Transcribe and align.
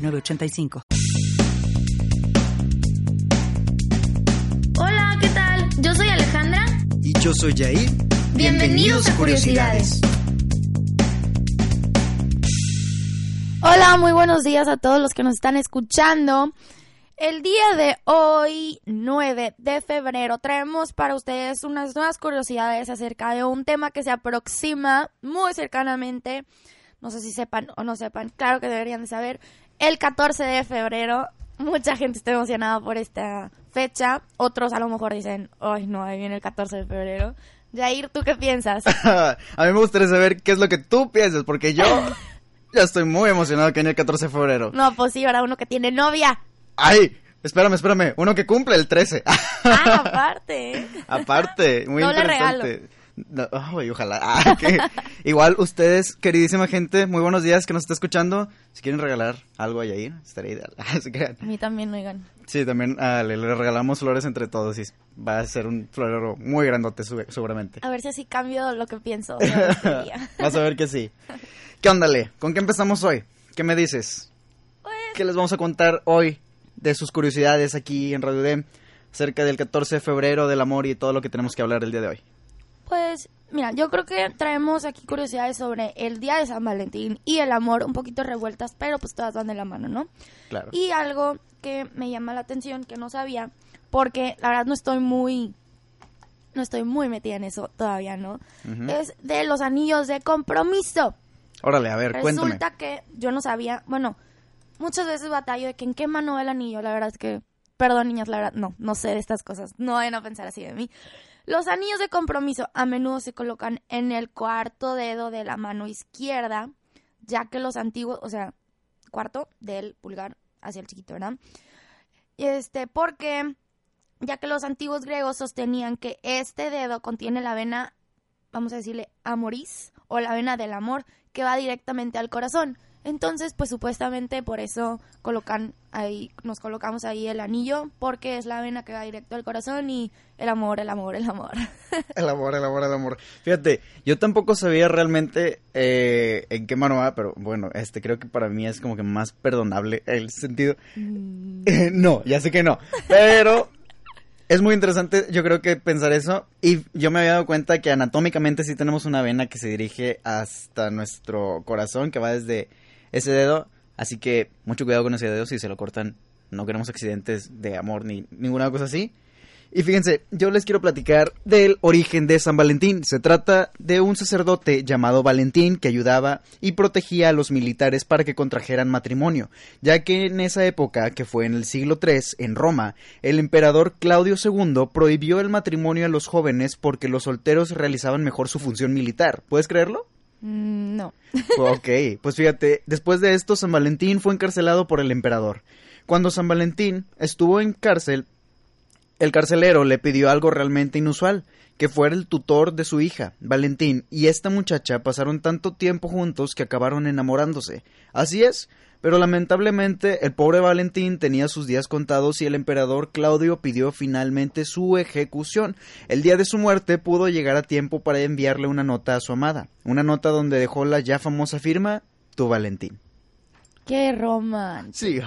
906985. 0.00 0.82
Hola, 4.78 5.18
¿qué 5.20 5.28
tal? 5.28 5.68
Yo 5.82 5.94
soy 5.94 6.08
Alejandra. 6.08 6.64
Y 7.02 7.12
yo 7.20 7.32
soy 7.34 7.54
Jair. 7.56 7.90
Bienvenidos 8.34 9.08
a 9.08 9.16
Curiosidades. 9.16 10.00
Hola, 13.62 13.98
muy 13.98 14.12
buenos 14.12 14.42
días 14.42 14.68
a 14.68 14.78
todos 14.78 15.00
los 15.00 15.12
que 15.12 15.22
nos 15.22 15.34
están 15.34 15.56
escuchando. 15.56 16.52
El 17.18 17.42
día 17.42 17.76
de 17.76 17.98
hoy, 18.04 18.80
9 18.86 19.54
de 19.58 19.80
febrero, 19.82 20.38
traemos 20.38 20.94
para 20.94 21.14
ustedes 21.14 21.64
unas 21.64 21.94
nuevas 21.94 22.16
curiosidades 22.16 22.88
acerca 22.88 23.34
de 23.34 23.44
un 23.44 23.66
tema 23.66 23.90
que 23.90 24.02
se 24.02 24.10
aproxima 24.10 25.10
muy 25.20 25.52
cercanamente. 25.52 26.46
No 27.02 27.10
sé 27.10 27.20
si 27.20 27.32
sepan 27.32 27.68
o 27.76 27.84
no 27.84 27.96
sepan, 27.96 28.30
claro 28.30 28.60
que 28.60 28.68
deberían 28.68 29.02
de 29.02 29.06
saber. 29.06 29.40
El 29.80 29.98
14 29.98 30.44
de 30.44 30.62
febrero, 30.62 31.26
mucha 31.58 31.96
gente 31.96 32.18
está 32.18 32.32
emocionada 32.32 32.80
por 32.80 32.96
esta 32.98 33.50
fecha. 33.72 34.22
Otros 34.36 34.72
a 34.74 34.78
lo 34.78 34.88
mejor 34.88 35.14
dicen, 35.14 35.48
ay 35.58 35.86
no, 35.86 36.02
ahí 36.04 36.18
viene 36.18 36.36
el 36.36 36.40
14 36.42 36.76
de 36.76 36.84
febrero. 36.84 37.34
Jair, 37.74 38.08
¿tú 38.10 38.20
qué 38.22 38.34
piensas? 38.34 38.84
a 39.04 39.36
mí 39.58 39.72
me 39.72 39.78
gustaría 39.78 40.06
saber 40.06 40.42
qué 40.42 40.52
es 40.52 40.58
lo 40.58 40.68
que 40.68 40.78
tú 40.78 41.10
piensas, 41.10 41.44
porque 41.44 41.72
yo 41.72 41.84
ya 42.74 42.82
estoy 42.82 43.04
muy 43.04 43.30
emocionado 43.30 43.68
que 43.72 43.80
viene 43.80 43.90
el 43.90 43.96
14 43.96 44.26
de 44.26 44.30
febrero. 44.30 44.70
No, 44.74 44.94
pues 44.94 45.14
sí, 45.14 45.24
ahora 45.24 45.42
uno 45.42 45.56
que 45.56 45.66
tiene 45.66 45.90
novia. 45.90 46.38
¡Ay! 46.76 47.16
Espérame, 47.42 47.72
espérame. 47.72 48.12
Uno 48.16 48.34
que 48.34 48.44
cumple 48.44 48.76
el 48.76 48.86
13. 48.86 49.22
Ah, 49.24 50.02
aparte. 50.04 50.86
aparte, 51.08 51.86
muy 51.88 52.02
Doble 52.02 52.20
interesante. 52.20 52.66
regalo. 52.66 52.88
Ay, 53.52 53.90
ojalá. 53.90 54.18
Ah, 54.22 54.56
que- 54.60 54.78
Igual 55.24 55.56
ustedes, 55.58 56.14
queridísima 56.16 56.66
gente, 56.66 57.06
muy 57.06 57.20
buenos 57.20 57.42
días 57.42 57.66
que 57.66 57.72
nos 57.74 57.82
está 57.82 57.94
escuchando. 57.94 58.48
Si 58.72 58.82
quieren 58.82 59.00
regalar 59.00 59.36
algo 59.58 59.80
a 59.80 59.84
Yair, 59.84 60.14
estaría 60.24 60.52
ideal. 60.52 60.72
Así 60.78 61.12
que, 61.12 61.24
A 61.40 61.44
mí 61.44 61.58
también, 61.58 61.92
oigan. 61.92 62.24
sí, 62.46 62.64
también 62.64 62.96
ah, 63.00 63.22
le, 63.22 63.36
le 63.36 63.54
regalamos 63.54 63.98
flores 64.00 64.24
entre 64.24 64.48
todos 64.48 64.78
y 64.78 64.82
va 65.20 65.38
a 65.40 65.46
ser 65.46 65.66
un 65.66 65.88
florero 65.92 66.36
muy 66.36 66.66
grandote 66.66 67.02
seguramente. 67.28 67.80
A 67.82 67.90
ver 67.90 68.00
si 68.00 68.08
así 68.08 68.24
cambio 68.24 68.72
lo 68.74 68.86
que 68.86 68.98
pienso. 69.00 69.38
este 69.40 69.88
día. 70.04 70.28
Vas 70.38 70.54
a 70.54 70.60
ver 70.62 70.76
que 70.76 70.86
sí. 70.88 71.10
¿Qué 71.80 71.88
onda, 71.88 72.06
Le? 72.08 72.30
¿Con 72.38 72.54
qué 72.54 72.60
empezamos 72.60 73.04
hoy? 73.04 73.24
¿Qué 73.56 73.64
me 73.64 73.76
dices? 73.76 74.30
Pues, 74.82 74.94
¿Qué 75.14 75.24
les 75.24 75.34
vamos 75.36 75.52
a 75.52 75.56
contar 75.58 76.02
hoy 76.04 76.38
de 76.76 76.94
sus 76.94 77.10
curiosidades 77.12 77.74
aquí 77.74 78.14
en 78.14 78.22
Radio 78.22 78.40
Dem 78.42 78.64
acerca 79.12 79.44
del 79.44 79.56
14 79.56 79.96
de 79.96 80.00
febrero, 80.00 80.46
del 80.48 80.60
amor 80.60 80.86
y 80.86 80.94
todo 80.94 81.12
lo 81.12 81.20
que 81.20 81.28
tenemos 81.28 81.54
que 81.54 81.62
hablar 81.62 81.82
el 81.84 81.90
día 81.90 82.00
de 82.00 82.08
hoy? 82.08 82.20
Pues, 82.90 83.28
mira, 83.52 83.70
yo 83.70 83.88
creo 83.88 84.04
que 84.04 84.30
traemos 84.36 84.84
aquí 84.84 85.06
curiosidades 85.06 85.56
sobre 85.56 85.92
el 85.94 86.18
día 86.18 86.38
de 86.38 86.46
San 86.46 86.64
Valentín 86.64 87.20
y 87.24 87.38
el 87.38 87.52
amor 87.52 87.84
un 87.84 87.92
poquito 87.92 88.24
revueltas, 88.24 88.74
pero 88.76 88.98
pues 88.98 89.14
todas 89.14 89.32
van 89.32 89.46
de 89.46 89.54
la 89.54 89.64
mano, 89.64 89.86
¿no? 89.86 90.08
Claro. 90.48 90.70
Y 90.72 90.90
algo 90.90 91.38
que 91.62 91.88
me 91.94 92.10
llama 92.10 92.34
la 92.34 92.40
atención, 92.40 92.82
que 92.82 92.96
no 92.96 93.08
sabía, 93.08 93.50
porque 93.90 94.36
la 94.40 94.48
verdad 94.48 94.66
no 94.66 94.74
estoy 94.74 94.98
muy, 94.98 95.54
no 96.54 96.62
estoy 96.62 96.82
muy 96.82 97.08
metida 97.08 97.36
en 97.36 97.44
eso 97.44 97.70
todavía, 97.76 98.16
¿no? 98.16 98.40
Ujú. 98.64 98.90
Es 98.90 99.14
de 99.22 99.44
los 99.44 99.60
anillos 99.60 100.08
de 100.08 100.20
compromiso. 100.20 101.14
Órale, 101.62 101.90
a 101.90 101.96
ver, 101.96 102.20
cuéntame. 102.20 102.48
Resulta 102.48 102.76
que 102.76 103.04
yo 103.16 103.30
no 103.30 103.40
sabía, 103.40 103.84
bueno, 103.86 104.16
muchas 104.80 105.06
veces 105.06 105.30
batallo 105.30 105.68
de 105.68 105.74
que 105.74 105.84
en 105.84 105.94
qué 105.94 106.08
mano 106.08 106.34
va 106.34 106.42
el 106.42 106.48
anillo, 106.48 106.82
la 106.82 106.92
verdad 106.92 107.10
es 107.10 107.18
que, 107.18 107.40
perdón 107.76 108.08
niñas, 108.08 108.26
la 108.26 108.38
verdad, 108.38 108.52
no, 108.54 108.74
no 108.78 108.96
sé 108.96 109.10
de 109.10 109.20
estas 109.20 109.44
cosas, 109.44 109.74
no 109.78 109.92
vayan 109.92 110.16
a 110.16 110.22
pensar 110.22 110.48
así 110.48 110.64
de 110.64 110.72
mí. 110.72 110.90
Los 111.46 111.68
anillos 111.68 111.98
de 111.98 112.08
compromiso 112.08 112.68
a 112.74 112.86
menudo 112.86 113.20
se 113.20 113.32
colocan 113.32 113.80
en 113.88 114.12
el 114.12 114.30
cuarto 114.30 114.94
dedo 114.94 115.30
de 115.30 115.44
la 115.44 115.56
mano 115.56 115.86
izquierda, 115.86 116.70
ya 117.22 117.46
que 117.46 117.58
los 117.58 117.76
antiguos, 117.76 118.18
o 118.22 118.28
sea, 118.28 118.54
cuarto 119.10 119.48
del 119.60 119.94
pulgar 120.00 120.36
hacia 120.60 120.80
el 120.80 120.86
chiquito, 120.86 121.14
¿verdad? 121.14 121.34
Este, 122.36 122.86
porque 122.86 123.54
ya 124.20 124.36
que 124.36 124.46
los 124.46 124.64
antiguos 124.64 125.04
griegos 125.04 125.38
sostenían 125.38 125.96
que 125.96 126.18
este 126.22 126.70
dedo 126.70 127.00
contiene 127.00 127.40
la 127.40 127.54
vena, 127.54 127.94
vamos 128.52 128.72
a 128.72 128.76
decirle, 128.76 129.08
amoris, 129.24 129.92
o 130.08 130.20
la 130.20 130.34
vena 130.34 130.56
del 130.56 130.72
amor, 130.72 131.04
que 131.32 131.44
va 131.44 131.56
directamente 131.56 132.18
al 132.18 132.30
corazón. 132.30 132.78
Entonces, 133.04 133.54
pues 133.54 133.70
supuestamente 133.70 134.42
por 134.42 134.60
eso 134.60 135.00
colocan 135.22 135.72
ahí, 135.90 136.30
nos 136.42 136.60
colocamos 136.60 137.04
ahí 137.04 137.26
el 137.28 137.40
anillo, 137.40 137.90
porque 137.98 138.36
es 138.36 138.46
la 138.46 138.60
vena 138.60 138.84
que 138.84 138.92
va 138.92 139.02
directo 139.02 139.36
al 139.36 139.44
corazón 139.44 139.88
y 139.88 140.12
el 140.36 140.48
amor, 140.48 140.80
el 140.80 140.88
amor, 140.90 141.16
el 141.16 141.28
amor. 141.28 141.52
El 142.14 142.28
amor, 142.28 142.54
el 142.54 142.64
amor, 142.64 142.84
el 142.84 142.92
amor. 142.92 143.18
Fíjate, 143.42 143.80
yo 144.06 144.18
tampoco 144.18 144.54
sabía 144.54 144.86
realmente 144.86 145.60
eh, 145.74 146.46
en 146.50 146.66
qué 146.66 146.76
mano 146.76 146.96
va, 146.96 147.14
pero 147.14 147.34
bueno, 147.36 147.70
este 147.74 148.00
creo 148.00 148.18
que 148.18 148.28
para 148.28 148.48
mí 148.48 148.66
es 148.66 148.80
como 148.80 148.96
que 148.96 149.02
más 149.02 149.32
perdonable 149.32 150.02
el 150.06 150.30
sentido. 150.30 150.76
Eh, 150.96 151.90
no, 151.92 152.22
ya 152.24 152.40
sé 152.40 152.50
que 152.50 152.62
no, 152.62 152.78
pero 153.08 153.70
es 154.50 154.62
muy 154.62 154.74
interesante 154.74 155.28
yo 155.30 155.44
creo 155.44 155.62
que 155.62 155.76
pensar 155.76 156.12
eso. 156.12 156.44
Y 156.60 156.80
yo 156.92 157.12
me 157.12 157.20
había 157.20 157.34
dado 157.34 157.46
cuenta 157.46 157.80
que 157.80 157.92
anatómicamente 157.92 158.64
sí 158.64 158.74
tenemos 158.74 159.04
una 159.04 159.22
vena 159.22 159.46
que 159.46 159.58
se 159.58 159.68
dirige 159.68 160.18
hasta 160.24 160.90
nuestro 160.90 161.62
corazón, 161.64 162.10
que 162.10 162.18
va 162.18 162.32
desde 162.32 162.68
ese 163.12 163.30
dedo, 163.30 163.68
así 163.96 164.18
que 164.18 164.50
mucho 164.64 164.84
cuidado 164.84 165.04
con 165.04 165.14
ese 165.14 165.30
dedo 165.30 165.46
si 165.46 165.60
se 165.60 165.68
lo 165.68 165.76
cortan, 165.76 166.16
no 166.50 166.66
queremos 166.66 166.88
accidentes 166.88 167.62
de 167.62 167.76
amor 167.76 168.04
ni 168.04 168.26
ninguna 168.32 168.68
cosa 168.72 168.86
así. 168.86 169.12
Y 169.72 169.84
fíjense, 169.84 170.22
yo 170.32 170.50
les 170.50 170.64
quiero 170.64 170.80
platicar 170.80 171.32
del 171.44 171.78
origen 171.80 172.26
de 172.26 172.40
San 172.40 172.56
Valentín. 172.56 173.04
Se 173.04 173.20
trata 173.20 173.70
de 173.78 174.00
un 174.00 174.16
sacerdote 174.16 174.82
llamado 174.82 175.22
Valentín 175.22 175.76
que 175.76 175.86
ayudaba 175.86 176.42
y 176.60 176.72
protegía 176.72 177.28
a 177.28 177.32
los 177.32 177.52
militares 177.52 178.04
para 178.04 178.24
que 178.24 178.34
contrajeran 178.34 178.88
matrimonio, 178.88 179.48
ya 179.80 180.02
que 180.02 180.26
en 180.26 180.40
esa 180.40 180.64
época, 180.66 181.10
que 181.12 181.24
fue 181.24 181.46
en 181.46 181.54
el 181.54 181.64
siglo 181.64 182.00
III, 182.02 182.20
en 182.38 182.56
Roma, 182.56 182.96
el 183.22 183.38
emperador 183.38 183.94
Claudio 183.98 184.34
II 184.42 184.88
prohibió 184.92 185.38
el 185.38 185.48
matrimonio 185.48 186.06
a 186.06 186.08
los 186.08 186.26
jóvenes 186.26 186.76
porque 186.76 187.08
los 187.08 187.24
solteros 187.24 187.70
realizaban 187.70 188.24
mejor 188.24 188.48
su 188.48 188.58
función 188.58 188.92
militar. 188.92 189.42
¿Puedes 189.48 189.68
creerlo? 189.68 190.06
Mm, 190.40 190.96
no. 190.96 191.14
Ok, 191.58 191.88
pues 192.20 192.34
fíjate, 192.34 192.82
después 192.86 193.20
de 193.20 193.34
esto 193.34 193.54
San 193.54 193.70
Valentín 193.70 194.20
fue 194.20 194.34
encarcelado 194.34 194.88
por 194.88 195.00
el 195.00 195.12
emperador. 195.12 195.62
Cuando 196.06 196.32
San 196.32 196.48
Valentín 196.48 197.04
estuvo 197.18 197.60
en 197.60 197.72
cárcel, 197.72 198.26
el 199.20 199.32
carcelero 199.32 199.84
le 199.84 199.98
pidió 199.98 200.30
algo 200.30 200.50
realmente 200.50 200.98
inusual, 200.98 201.44
que 201.76 201.88
fuera 201.88 202.14
el 202.14 202.26
tutor 202.26 202.72
de 202.74 202.84
su 202.84 203.00
hija, 203.00 203.34
Valentín, 203.38 204.04
y 204.10 204.26
esta 204.26 204.50
muchacha 204.50 205.02
pasaron 205.02 205.40
tanto 205.40 205.72
tiempo 205.72 206.08
juntos 206.08 206.54
que 206.54 206.62
acabaron 206.62 207.06
enamorándose. 207.06 207.84
Así 208.12 208.42
es, 208.42 208.68
pero 209.00 209.18
lamentablemente 209.18 210.24
el 210.24 210.32
pobre 210.32 210.60
Valentín 210.60 211.18
tenía 211.18 211.48
sus 211.48 211.66
días 211.66 211.86
contados 211.86 212.40
y 212.40 212.46
el 212.46 212.54
emperador 212.54 213.12
Claudio 213.12 213.58
pidió 213.58 213.92
finalmente 213.92 214.64
su 214.64 214.98
ejecución. 214.98 215.76
El 216.08 216.22
día 216.22 216.36
de 216.36 216.44
su 216.44 216.58
muerte 216.58 216.98
pudo 216.98 217.28
llegar 217.28 217.56
a 217.56 217.62
tiempo 217.62 218.00
para 218.00 218.20
enviarle 218.20 218.66
una 218.66 218.84
nota 218.84 219.16
a 219.16 219.20
su 219.20 219.32
amada, 219.32 219.68
una 219.84 220.02
nota 220.02 220.30
donde 220.30 220.58
dejó 220.58 220.84
la 220.84 221.00
ya 221.00 221.18
famosa 221.18 221.58
firma, 221.58 222.02
tu 222.34 222.48
Valentín. 222.48 222.98
Qué 223.90 224.12
romántico. 224.12 224.96
Sí, 224.96 225.20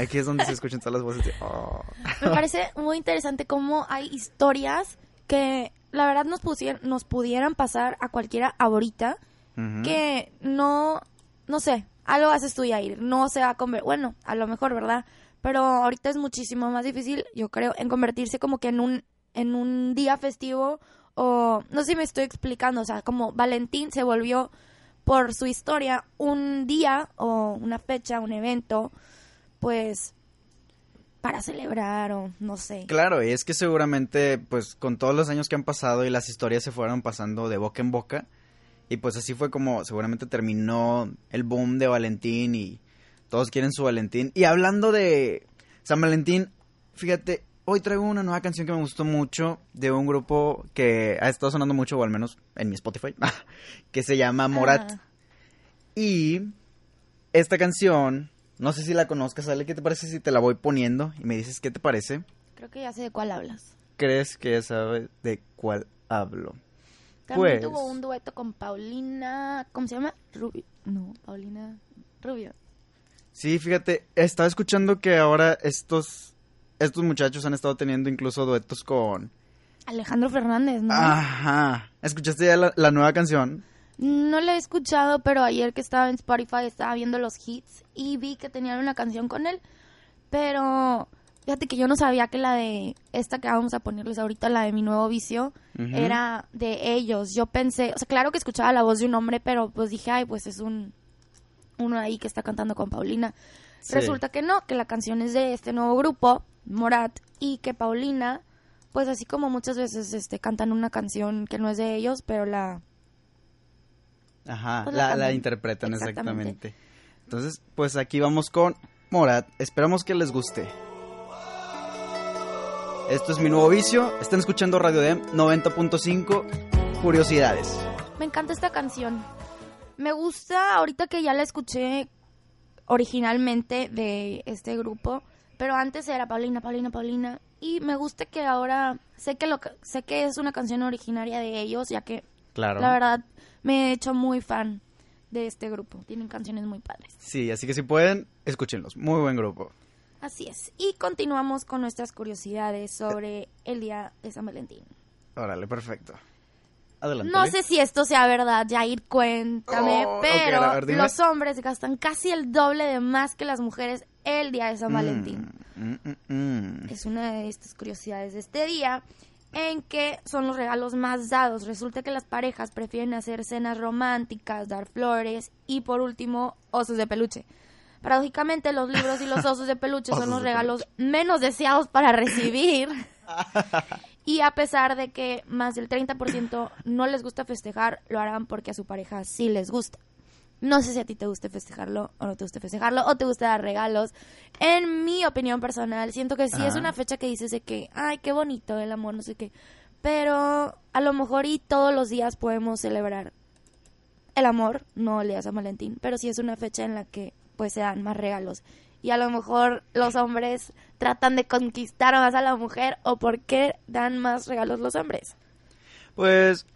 aquí 0.00 0.18
es 0.18 0.26
donde 0.26 0.44
se 0.44 0.52
escuchan 0.52 0.78
todas 0.78 0.92
las 0.92 1.02
voces 1.02 1.24
de... 1.24 1.32
oh. 1.40 1.82
Me 2.22 2.30
parece 2.30 2.70
muy 2.76 2.96
interesante 2.96 3.44
cómo 3.44 3.86
hay 3.88 4.06
historias 4.06 5.00
que 5.26 5.72
la 5.90 6.06
verdad 6.06 6.24
nos, 6.24 6.38
pusieran, 6.38 6.80
nos 6.84 7.02
pudieran 7.02 7.56
pasar 7.56 7.96
a 7.98 8.10
cualquiera 8.10 8.54
ahorita 8.56 9.16
que 9.82 10.32
no, 10.40 11.00
no 11.48 11.58
sé, 11.58 11.86
algo 12.04 12.30
haces 12.30 12.54
tú, 12.54 12.64
Yair, 12.64 13.02
no 13.02 13.28
se 13.28 13.40
va 13.40 13.50
a 13.50 13.56
convertir, 13.56 13.84
bueno, 13.84 14.14
a 14.24 14.36
lo 14.36 14.46
mejor, 14.46 14.74
¿verdad? 14.74 15.04
Pero 15.40 15.64
ahorita 15.64 16.10
es 16.10 16.16
muchísimo 16.16 16.70
más 16.70 16.84
difícil, 16.84 17.24
yo 17.34 17.48
creo, 17.48 17.74
en 17.78 17.88
convertirse 17.88 18.38
como 18.38 18.58
que 18.58 18.68
en 18.68 18.78
un, 18.78 19.04
en 19.32 19.56
un 19.56 19.94
día 19.96 20.16
festivo 20.18 20.78
o, 21.14 21.64
no 21.68 21.80
sé 21.80 21.92
si 21.92 21.96
me 21.96 22.04
estoy 22.04 22.22
explicando, 22.24 22.80
o 22.80 22.84
sea, 22.84 23.02
como 23.02 23.32
Valentín 23.32 23.90
se 23.90 24.04
volvió 24.04 24.52
por 25.04 25.34
su 25.34 25.46
historia 25.46 26.04
un 26.16 26.66
día 26.66 27.08
o 27.16 27.58
una 27.60 27.78
fecha, 27.78 28.20
un 28.20 28.32
evento, 28.32 28.90
pues 29.60 30.14
para 31.20 31.40
celebrar 31.40 32.12
o 32.12 32.30
no 32.40 32.56
sé. 32.56 32.84
Claro, 32.86 33.22
y 33.22 33.30
es 33.30 33.44
que 33.44 33.54
seguramente, 33.54 34.36
pues, 34.36 34.74
con 34.74 34.98
todos 34.98 35.14
los 35.14 35.30
años 35.30 35.48
que 35.48 35.54
han 35.54 35.64
pasado 35.64 36.04
y 36.04 36.10
las 36.10 36.28
historias 36.28 36.62
se 36.62 36.70
fueron 36.70 37.00
pasando 37.00 37.48
de 37.48 37.56
boca 37.56 37.80
en 37.80 37.90
boca, 37.90 38.26
y 38.88 38.98
pues 38.98 39.16
así 39.16 39.32
fue 39.32 39.50
como 39.50 39.84
seguramente 39.84 40.26
terminó 40.26 41.10
el 41.30 41.42
boom 41.42 41.78
de 41.78 41.86
Valentín 41.86 42.54
y 42.54 42.78
Todos 43.30 43.50
quieren 43.50 43.72
su 43.72 43.84
Valentín. 43.84 44.30
Y 44.34 44.44
hablando 44.44 44.92
de 44.92 45.46
San 45.82 46.00
Valentín, 46.00 46.50
fíjate, 46.92 47.42
hoy 47.64 47.80
traigo 47.80 48.02
una 48.02 48.22
nueva 48.22 48.40
canción 48.40 48.66
que 48.66 48.72
me 48.72 48.80
gustó 48.80 49.04
mucho 49.04 49.58
de 49.72 49.90
un 49.90 50.06
grupo 50.06 50.66
que 50.74 51.18
ha 51.20 51.28
estado 51.28 51.50
sonando 51.52 51.74
mucho, 51.74 51.98
o 51.98 52.04
al 52.04 52.10
menos 52.10 52.38
en 52.56 52.68
mi 52.68 52.74
Spotify, 52.74 53.14
que 53.92 54.02
se 54.02 54.16
llama 54.16 54.48
Morat. 54.48 54.92
Ah. 54.92 55.00
Y 55.94 56.42
esta 57.32 57.58
canción, 57.58 58.30
no 58.58 58.72
sé 58.72 58.82
si 58.82 58.94
la 58.94 59.06
conozcas, 59.06 59.48
Ale, 59.48 59.66
¿qué 59.66 59.74
te 59.74 59.82
parece 59.82 60.08
si 60.08 60.20
te 60.20 60.30
la 60.30 60.40
voy 60.40 60.54
poniendo 60.54 61.12
y 61.18 61.24
me 61.24 61.36
dices 61.36 61.60
qué 61.60 61.70
te 61.70 61.80
parece? 61.80 62.22
Creo 62.54 62.70
que 62.70 62.80
ya 62.82 62.92
sé 62.92 63.02
de 63.02 63.10
cuál 63.10 63.30
hablas. 63.30 63.76
¿Crees 63.96 64.36
que 64.36 64.52
ya 64.52 64.62
sabes 64.62 65.08
de 65.22 65.40
cuál 65.56 65.86
hablo? 66.08 66.54
También 67.26 67.58
Pues- 67.58 67.60
tuvo 67.62 67.86
un 67.86 68.00
dueto 68.00 68.34
con 68.34 68.52
Paulina. 68.52 69.66
¿Cómo 69.72 69.86
se 69.88 69.94
llama? 69.94 70.14
Rubio. 70.34 70.64
No, 70.84 71.14
Paulina 71.24 71.78
Rubio. 72.20 72.52
Sí, 73.32 73.58
fíjate, 73.58 74.06
estaba 74.14 74.46
escuchando 74.46 75.00
que 75.00 75.16
ahora 75.16 75.58
estos, 75.62 76.33
estos 76.78 77.04
muchachos 77.04 77.44
han 77.46 77.54
estado 77.54 77.76
teniendo 77.76 78.08
incluso 78.08 78.46
duetos 78.46 78.84
con... 78.84 79.30
Alejandro 79.86 80.30
Fernández, 80.30 80.82
¿no? 80.82 80.94
Ajá. 80.94 81.90
¿Escuchaste 82.00 82.46
ya 82.46 82.56
la, 82.56 82.72
la 82.76 82.90
nueva 82.90 83.12
canción? 83.12 83.64
No 83.98 84.40
la 84.40 84.54
he 84.54 84.58
escuchado, 84.58 85.20
pero 85.20 85.42
ayer 85.42 85.72
que 85.72 85.80
estaba 85.80 86.08
en 86.08 86.16
Spotify 86.16 86.64
estaba 86.66 86.94
viendo 86.94 87.18
los 87.18 87.34
hits 87.46 87.84
y 87.94 88.16
vi 88.16 88.36
que 88.36 88.48
tenían 88.48 88.80
una 88.80 88.94
canción 88.94 89.28
con 89.28 89.46
él. 89.46 89.60
Pero 90.30 91.08
fíjate 91.44 91.66
que 91.66 91.76
yo 91.76 91.86
no 91.86 91.96
sabía 91.96 92.26
que 92.26 92.38
la 92.38 92.54
de 92.54 92.96
esta 93.12 93.38
que 93.38 93.48
vamos 93.48 93.72
a 93.74 93.80
ponerles 93.80 94.18
ahorita, 94.18 94.48
la 94.48 94.62
de 94.62 94.72
mi 94.72 94.82
nuevo 94.82 95.06
vicio, 95.08 95.52
era 95.78 96.48
de 96.52 96.94
ellos. 96.94 97.34
Yo 97.34 97.46
pensé, 97.46 97.92
o 97.94 97.98
sea, 97.98 98.06
claro 98.08 98.32
que 98.32 98.38
escuchaba 98.38 98.72
la 98.72 98.82
voz 98.82 98.98
de 98.98 99.06
un 99.06 99.14
hombre, 99.14 99.38
pero 99.38 99.70
pues 99.70 99.90
dije, 99.90 100.10
ay, 100.10 100.24
pues 100.24 100.46
es 100.46 100.58
un 100.58 100.92
uno 101.78 101.98
ahí 101.98 102.18
que 102.18 102.26
está 102.26 102.42
cantando 102.42 102.74
con 102.74 102.90
Paulina. 102.90 103.34
Sí. 103.80 103.94
Resulta 103.94 104.28
que 104.28 104.42
no, 104.42 104.66
que 104.66 104.74
la 104.74 104.86
canción 104.86 105.22
es 105.22 105.34
de 105.34 105.52
este 105.52 105.72
nuevo 105.72 105.96
grupo, 105.96 106.42
Morat, 106.66 107.18
y 107.40 107.58
que 107.58 107.74
Paulina, 107.74 108.42
pues 108.92 109.08
así 109.08 109.24
como 109.24 109.50
muchas 109.50 109.76
veces 109.76 110.12
este 110.14 110.38
cantan 110.38 110.72
una 110.72 110.90
canción 110.90 111.46
que 111.46 111.58
no 111.58 111.68
es 111.68 111.76
de 111.76 111.94
ellos, 111.96 112.22
pero 112.22 112.46
la 112.46 112.80
Ajá, 114.46 114.82
Pues 114.84 114.96
la, 114.96 115.16
la 115.16 115.32
interpretan 115.32 115.92
Exactamente. 115.94 116.68
exactamente. 116.68 116.74
Entonces, 117.24 117.62
pues 117.74 117.96
aquí 117.96 118.20
vamos 118.20 118.50
con 118.50 118.76
Morat. 119.10 119.48
Esperamos 119.58 120.04
que 120.04 120.14
les 120.14 120.30
guste. 120.30 120.68
Esto 123.10 123.32
es 123.32 123.38
mi 123.38 123.48
nuevo 123.50 123.68
vicio. 123.68 124.12
Están 124.20 124.40
escuchando 124.40 124.78
Radio 124.78 125.00
Dem 125.00 125.22
90.5. 125.32 127.00
Curiosidades. 127.02 127.78
Me 128.18 128.24
encanta 128.26 128.52
esta 128.52 128.70
canción. 128.70 129.22
Me 129.96 130.12
gusta 130.12 130.74
ahorita 130.76 131.06
que 131.06 131.22
ya 131.22 131.34
la 131.34 131.42
escuché 131.42 132.08
originalmente 132.86 133.88
de 133.90 134.42
este 134.46 134.76
grupo, 134.76 135.22
pero 135.56 135.74
antes 135.74 136.08
era 136.08 136.26
Paulina, 136.26 136.60
Paulina, 136.60 136.90
Paulina 136.90 137.40
y 137.60 137.80
me 137.80 137.96
gusta 137.96 138.24
que 138.26 138.44
ahora 138.44 138.98
sé 139.16 139.36
que 139.36 139.46
lo 139.46 139.60
sé 139.82 140.02
que 140.02 140.24
es 140.24 140.38
una 140.38 140.52
canción 140.52 140.82
originaria 140.82 141.38
de 141.38 141.60
ellos, 141.60 141.88
ya 141.88 142.00
que 142.02 142.24
Claro. 142.52 142.80
la 142.80 142.92
verdad 142.92 143.20
me 143.62 143.88
he 143.88 143.92
hecho 143.92 144.14
muy 144.14 144.40
fan 144.40 144.80
de 145.30 145.46
este 145.46 145.68
grupo. 145.70 145.98
Tienen 146.06 146.28
canciones 146.28 146.64
muy 146.64 146.78
padres. 146.80 147.12
Sí, 147.18 147.50
así 147.50 147.66
que 147.66 147.74
si 147.74 147.82
pueden, 147.82 148.28
escúchenlos. 148.44 148.96
Muy 148.96 149.20
buen 149.20 149.36
grupo. 149.36 149.72
Así 150.20 150.46
es. 150.46 150.72
Y 150.78 150.94
continuamos 150.94 151.64
con 151.64 151.80
nuestras 151.80 152.12
curiosidades 152.12 152.92
sobre 152.92 153.48
el 153.64 153.80
día 153.80 154.12
de 154.22 154.30
San 154.32 154.46
Valentín. 154.46 154.84
Órale, 155.36 155.66
perfecto. 155.66 156.14
Adelante. 157.00 157.32
No 157.32 157.46
sé 157.46 157.62
si 157.62 157.80
esto 157.80 158.04
sea 158.06 158.26
verdad, 158.26 158.66
Jair, 158.70 159.02
cuéntame, 159.02 160.04
Oh, 160.06 160.20
pero 160.22 160.60
ver, 160.86 160.96
los 160.96 161.20
hombres 161.20 161.60
gastan 161.60 161.96
casi 161.98 162.30
el 162.30 162.50
doble 162.52 162.84
de 162.84 163.00
más 163.00 163.34
que 163.34 163.44
las 163.44 163.60
mujeres 163.60 164.04
el 164.24 164.52
día 164.52 164.68
de 164.68 164.76
San 164.76 164.92
Valentín. 164.92 165.50
Mm, 165.76 165.94
mm, 166.04 166.34
mm. 166.34 166.88
Es 166.90 167.06
una 167.06 167.32
de 167.32 167.48
estas 167.48 167.74
curiosidades 167.74 168.32
de 168.32 168.40
este 168.40 168.66
día 168.66 169.02
en 169.52 169.82
que 169.82 170.18
son 170.24 170.46
los 170.46 170.56
regalos 170.56 170.94
más 170.94 171.30
dados. 171.30 171.66
Resulta 171.66 172.02
que 172.02 172.10
las 172.10 172.24
parejas 172.24 172.70
prefieren 172.70 173.14
hacer 173.14 173.44
cenas 173.44 173.78
románticas, 173.78 174.68
dar 174.68 174.86
flores 174.86 175.52
y 175.66 175.82
por 175.82 176.00
último 176.00 176.56
osos 176.70 176.96
de 176.96 177.06
peluche. 177.06 177.44
Paradójicamente 178.02 178.72
los 178.72 178.90
libros 178.90 179.20
y 179.20 179.26
los 179.26 179.44
osos 179.44 179.66
de 179.66 179.76
peluche 179.76 180.12
son 180.12 180.30
los 180.30 180.42
regalos 180.42 180.86
menos 180.96 181.40
deseados 181.40 181.88
para 181.88 182.12
recibir. 182.12 182.88
Y 184.26 184.40
a 184.40 184.52
pesar 184.52 184.96
de 184.96 185.10
que 185.10 185.44
más 185.46 185.74
del 185.74 185.88
30% 185.88 186.70
no 186.84 187.06
les 187.06 187.22
gusta 187.22 187.44
festejar, 187.44 188.00
lo 188.08 188.20
harán 188.20 188.46
porque 188.46 188.70
a 188.70 188.74
su 188.74 188.86
pareja 188.86 189.22
sí 189.24 189.50
les 189.50 189.70
gusta. 189.70 189.98
No 190.60 190.80
sé 190.82 190.92
si 190.92 191.00
a 191.00 191.04
ti 191.04 191.14
te 191.14 191.26
gusta 191.26 191.48
festejarlo 191.48 192.10
o 192.18 192.26
no 192.26 192.36
te 192.36 192.44
gusta 192.44 192.60
festejarlo 192.60 193.04
o 193.06 193.16
te 193.16 193.24
gusta 193.24 193.48
dar 193.48 193.62
regalos. 193.62 194.14
En 194.60 195.04
mi 195.04 195.24
opinión 195.26 195.60
personal, 195.60 196.12
siento 196.12 196.36
que 196.36 196.48
sí 196.48 196.64
es 196.64 196.76
una 196.76 196.92
fecha 196.92 197.16
que 197.16 197.26
dices 197.26 197.50
de 197.50 197.60
que, 197.60 197.90
ay, 197.92 198.18
qué 198.18 198.32
bonito 198.32 198.78
el 198.78 198.90
amor, 198.92 199.14
no 199.14 199.22
sé 199.22 199.34
qué. 199.34 199.52
Pero 200.00 200.76
a 200.92 201.00
lo 201.00 201.12
mejor 201.12 201.46
y 201.46 201.58
todos 201.58 201.94
los 201.94 202.08
días 202.08 202.36
podemos 202.36 202.80
celebrar 202.80 203.32
el 204.34 204.46
amor, 204.46 204.84
no 204.94 205.20
el 205.20 205.28
día 205.28 205.36
de 205.36 205.42
San 205.42 205.54
Valentín, 205.54 205.96
pero 206.00 206.18
sí 206.18 206.28
es 206.28 206.38
una 206.38 206.56
fecha 206.56 206.84
en 206.84 206.94
la 206.94 207.04
que 207.04 207.32
pues 207.56 207.72
se 207.72 207.80
dan 207.80 208.02
más 208.02 208.16
regalos. 208.16 208.62
Y 209.02 209.10
a 209.10 209.16
lo 209.16 209.30
mejor 209.30 209.82
los 209.92 210.14
hombres 210.14 210.72
tratan 210.98 211.36
de 211.36 211.44
conquistar 211.44 212.14
más 212.14 212.34
a 212.34 212.40
la 212.40 212.56
mujer 212.56 212.96
o 213.02 213.18
por 213.18 213.40
qué 213.40 213.76
dan 213.86 214.18
más 214.18 214.46
regalos 214.46 214.80
los 214.80 214.94
hombres. 214.94 215.36
Pues 216.14 216.66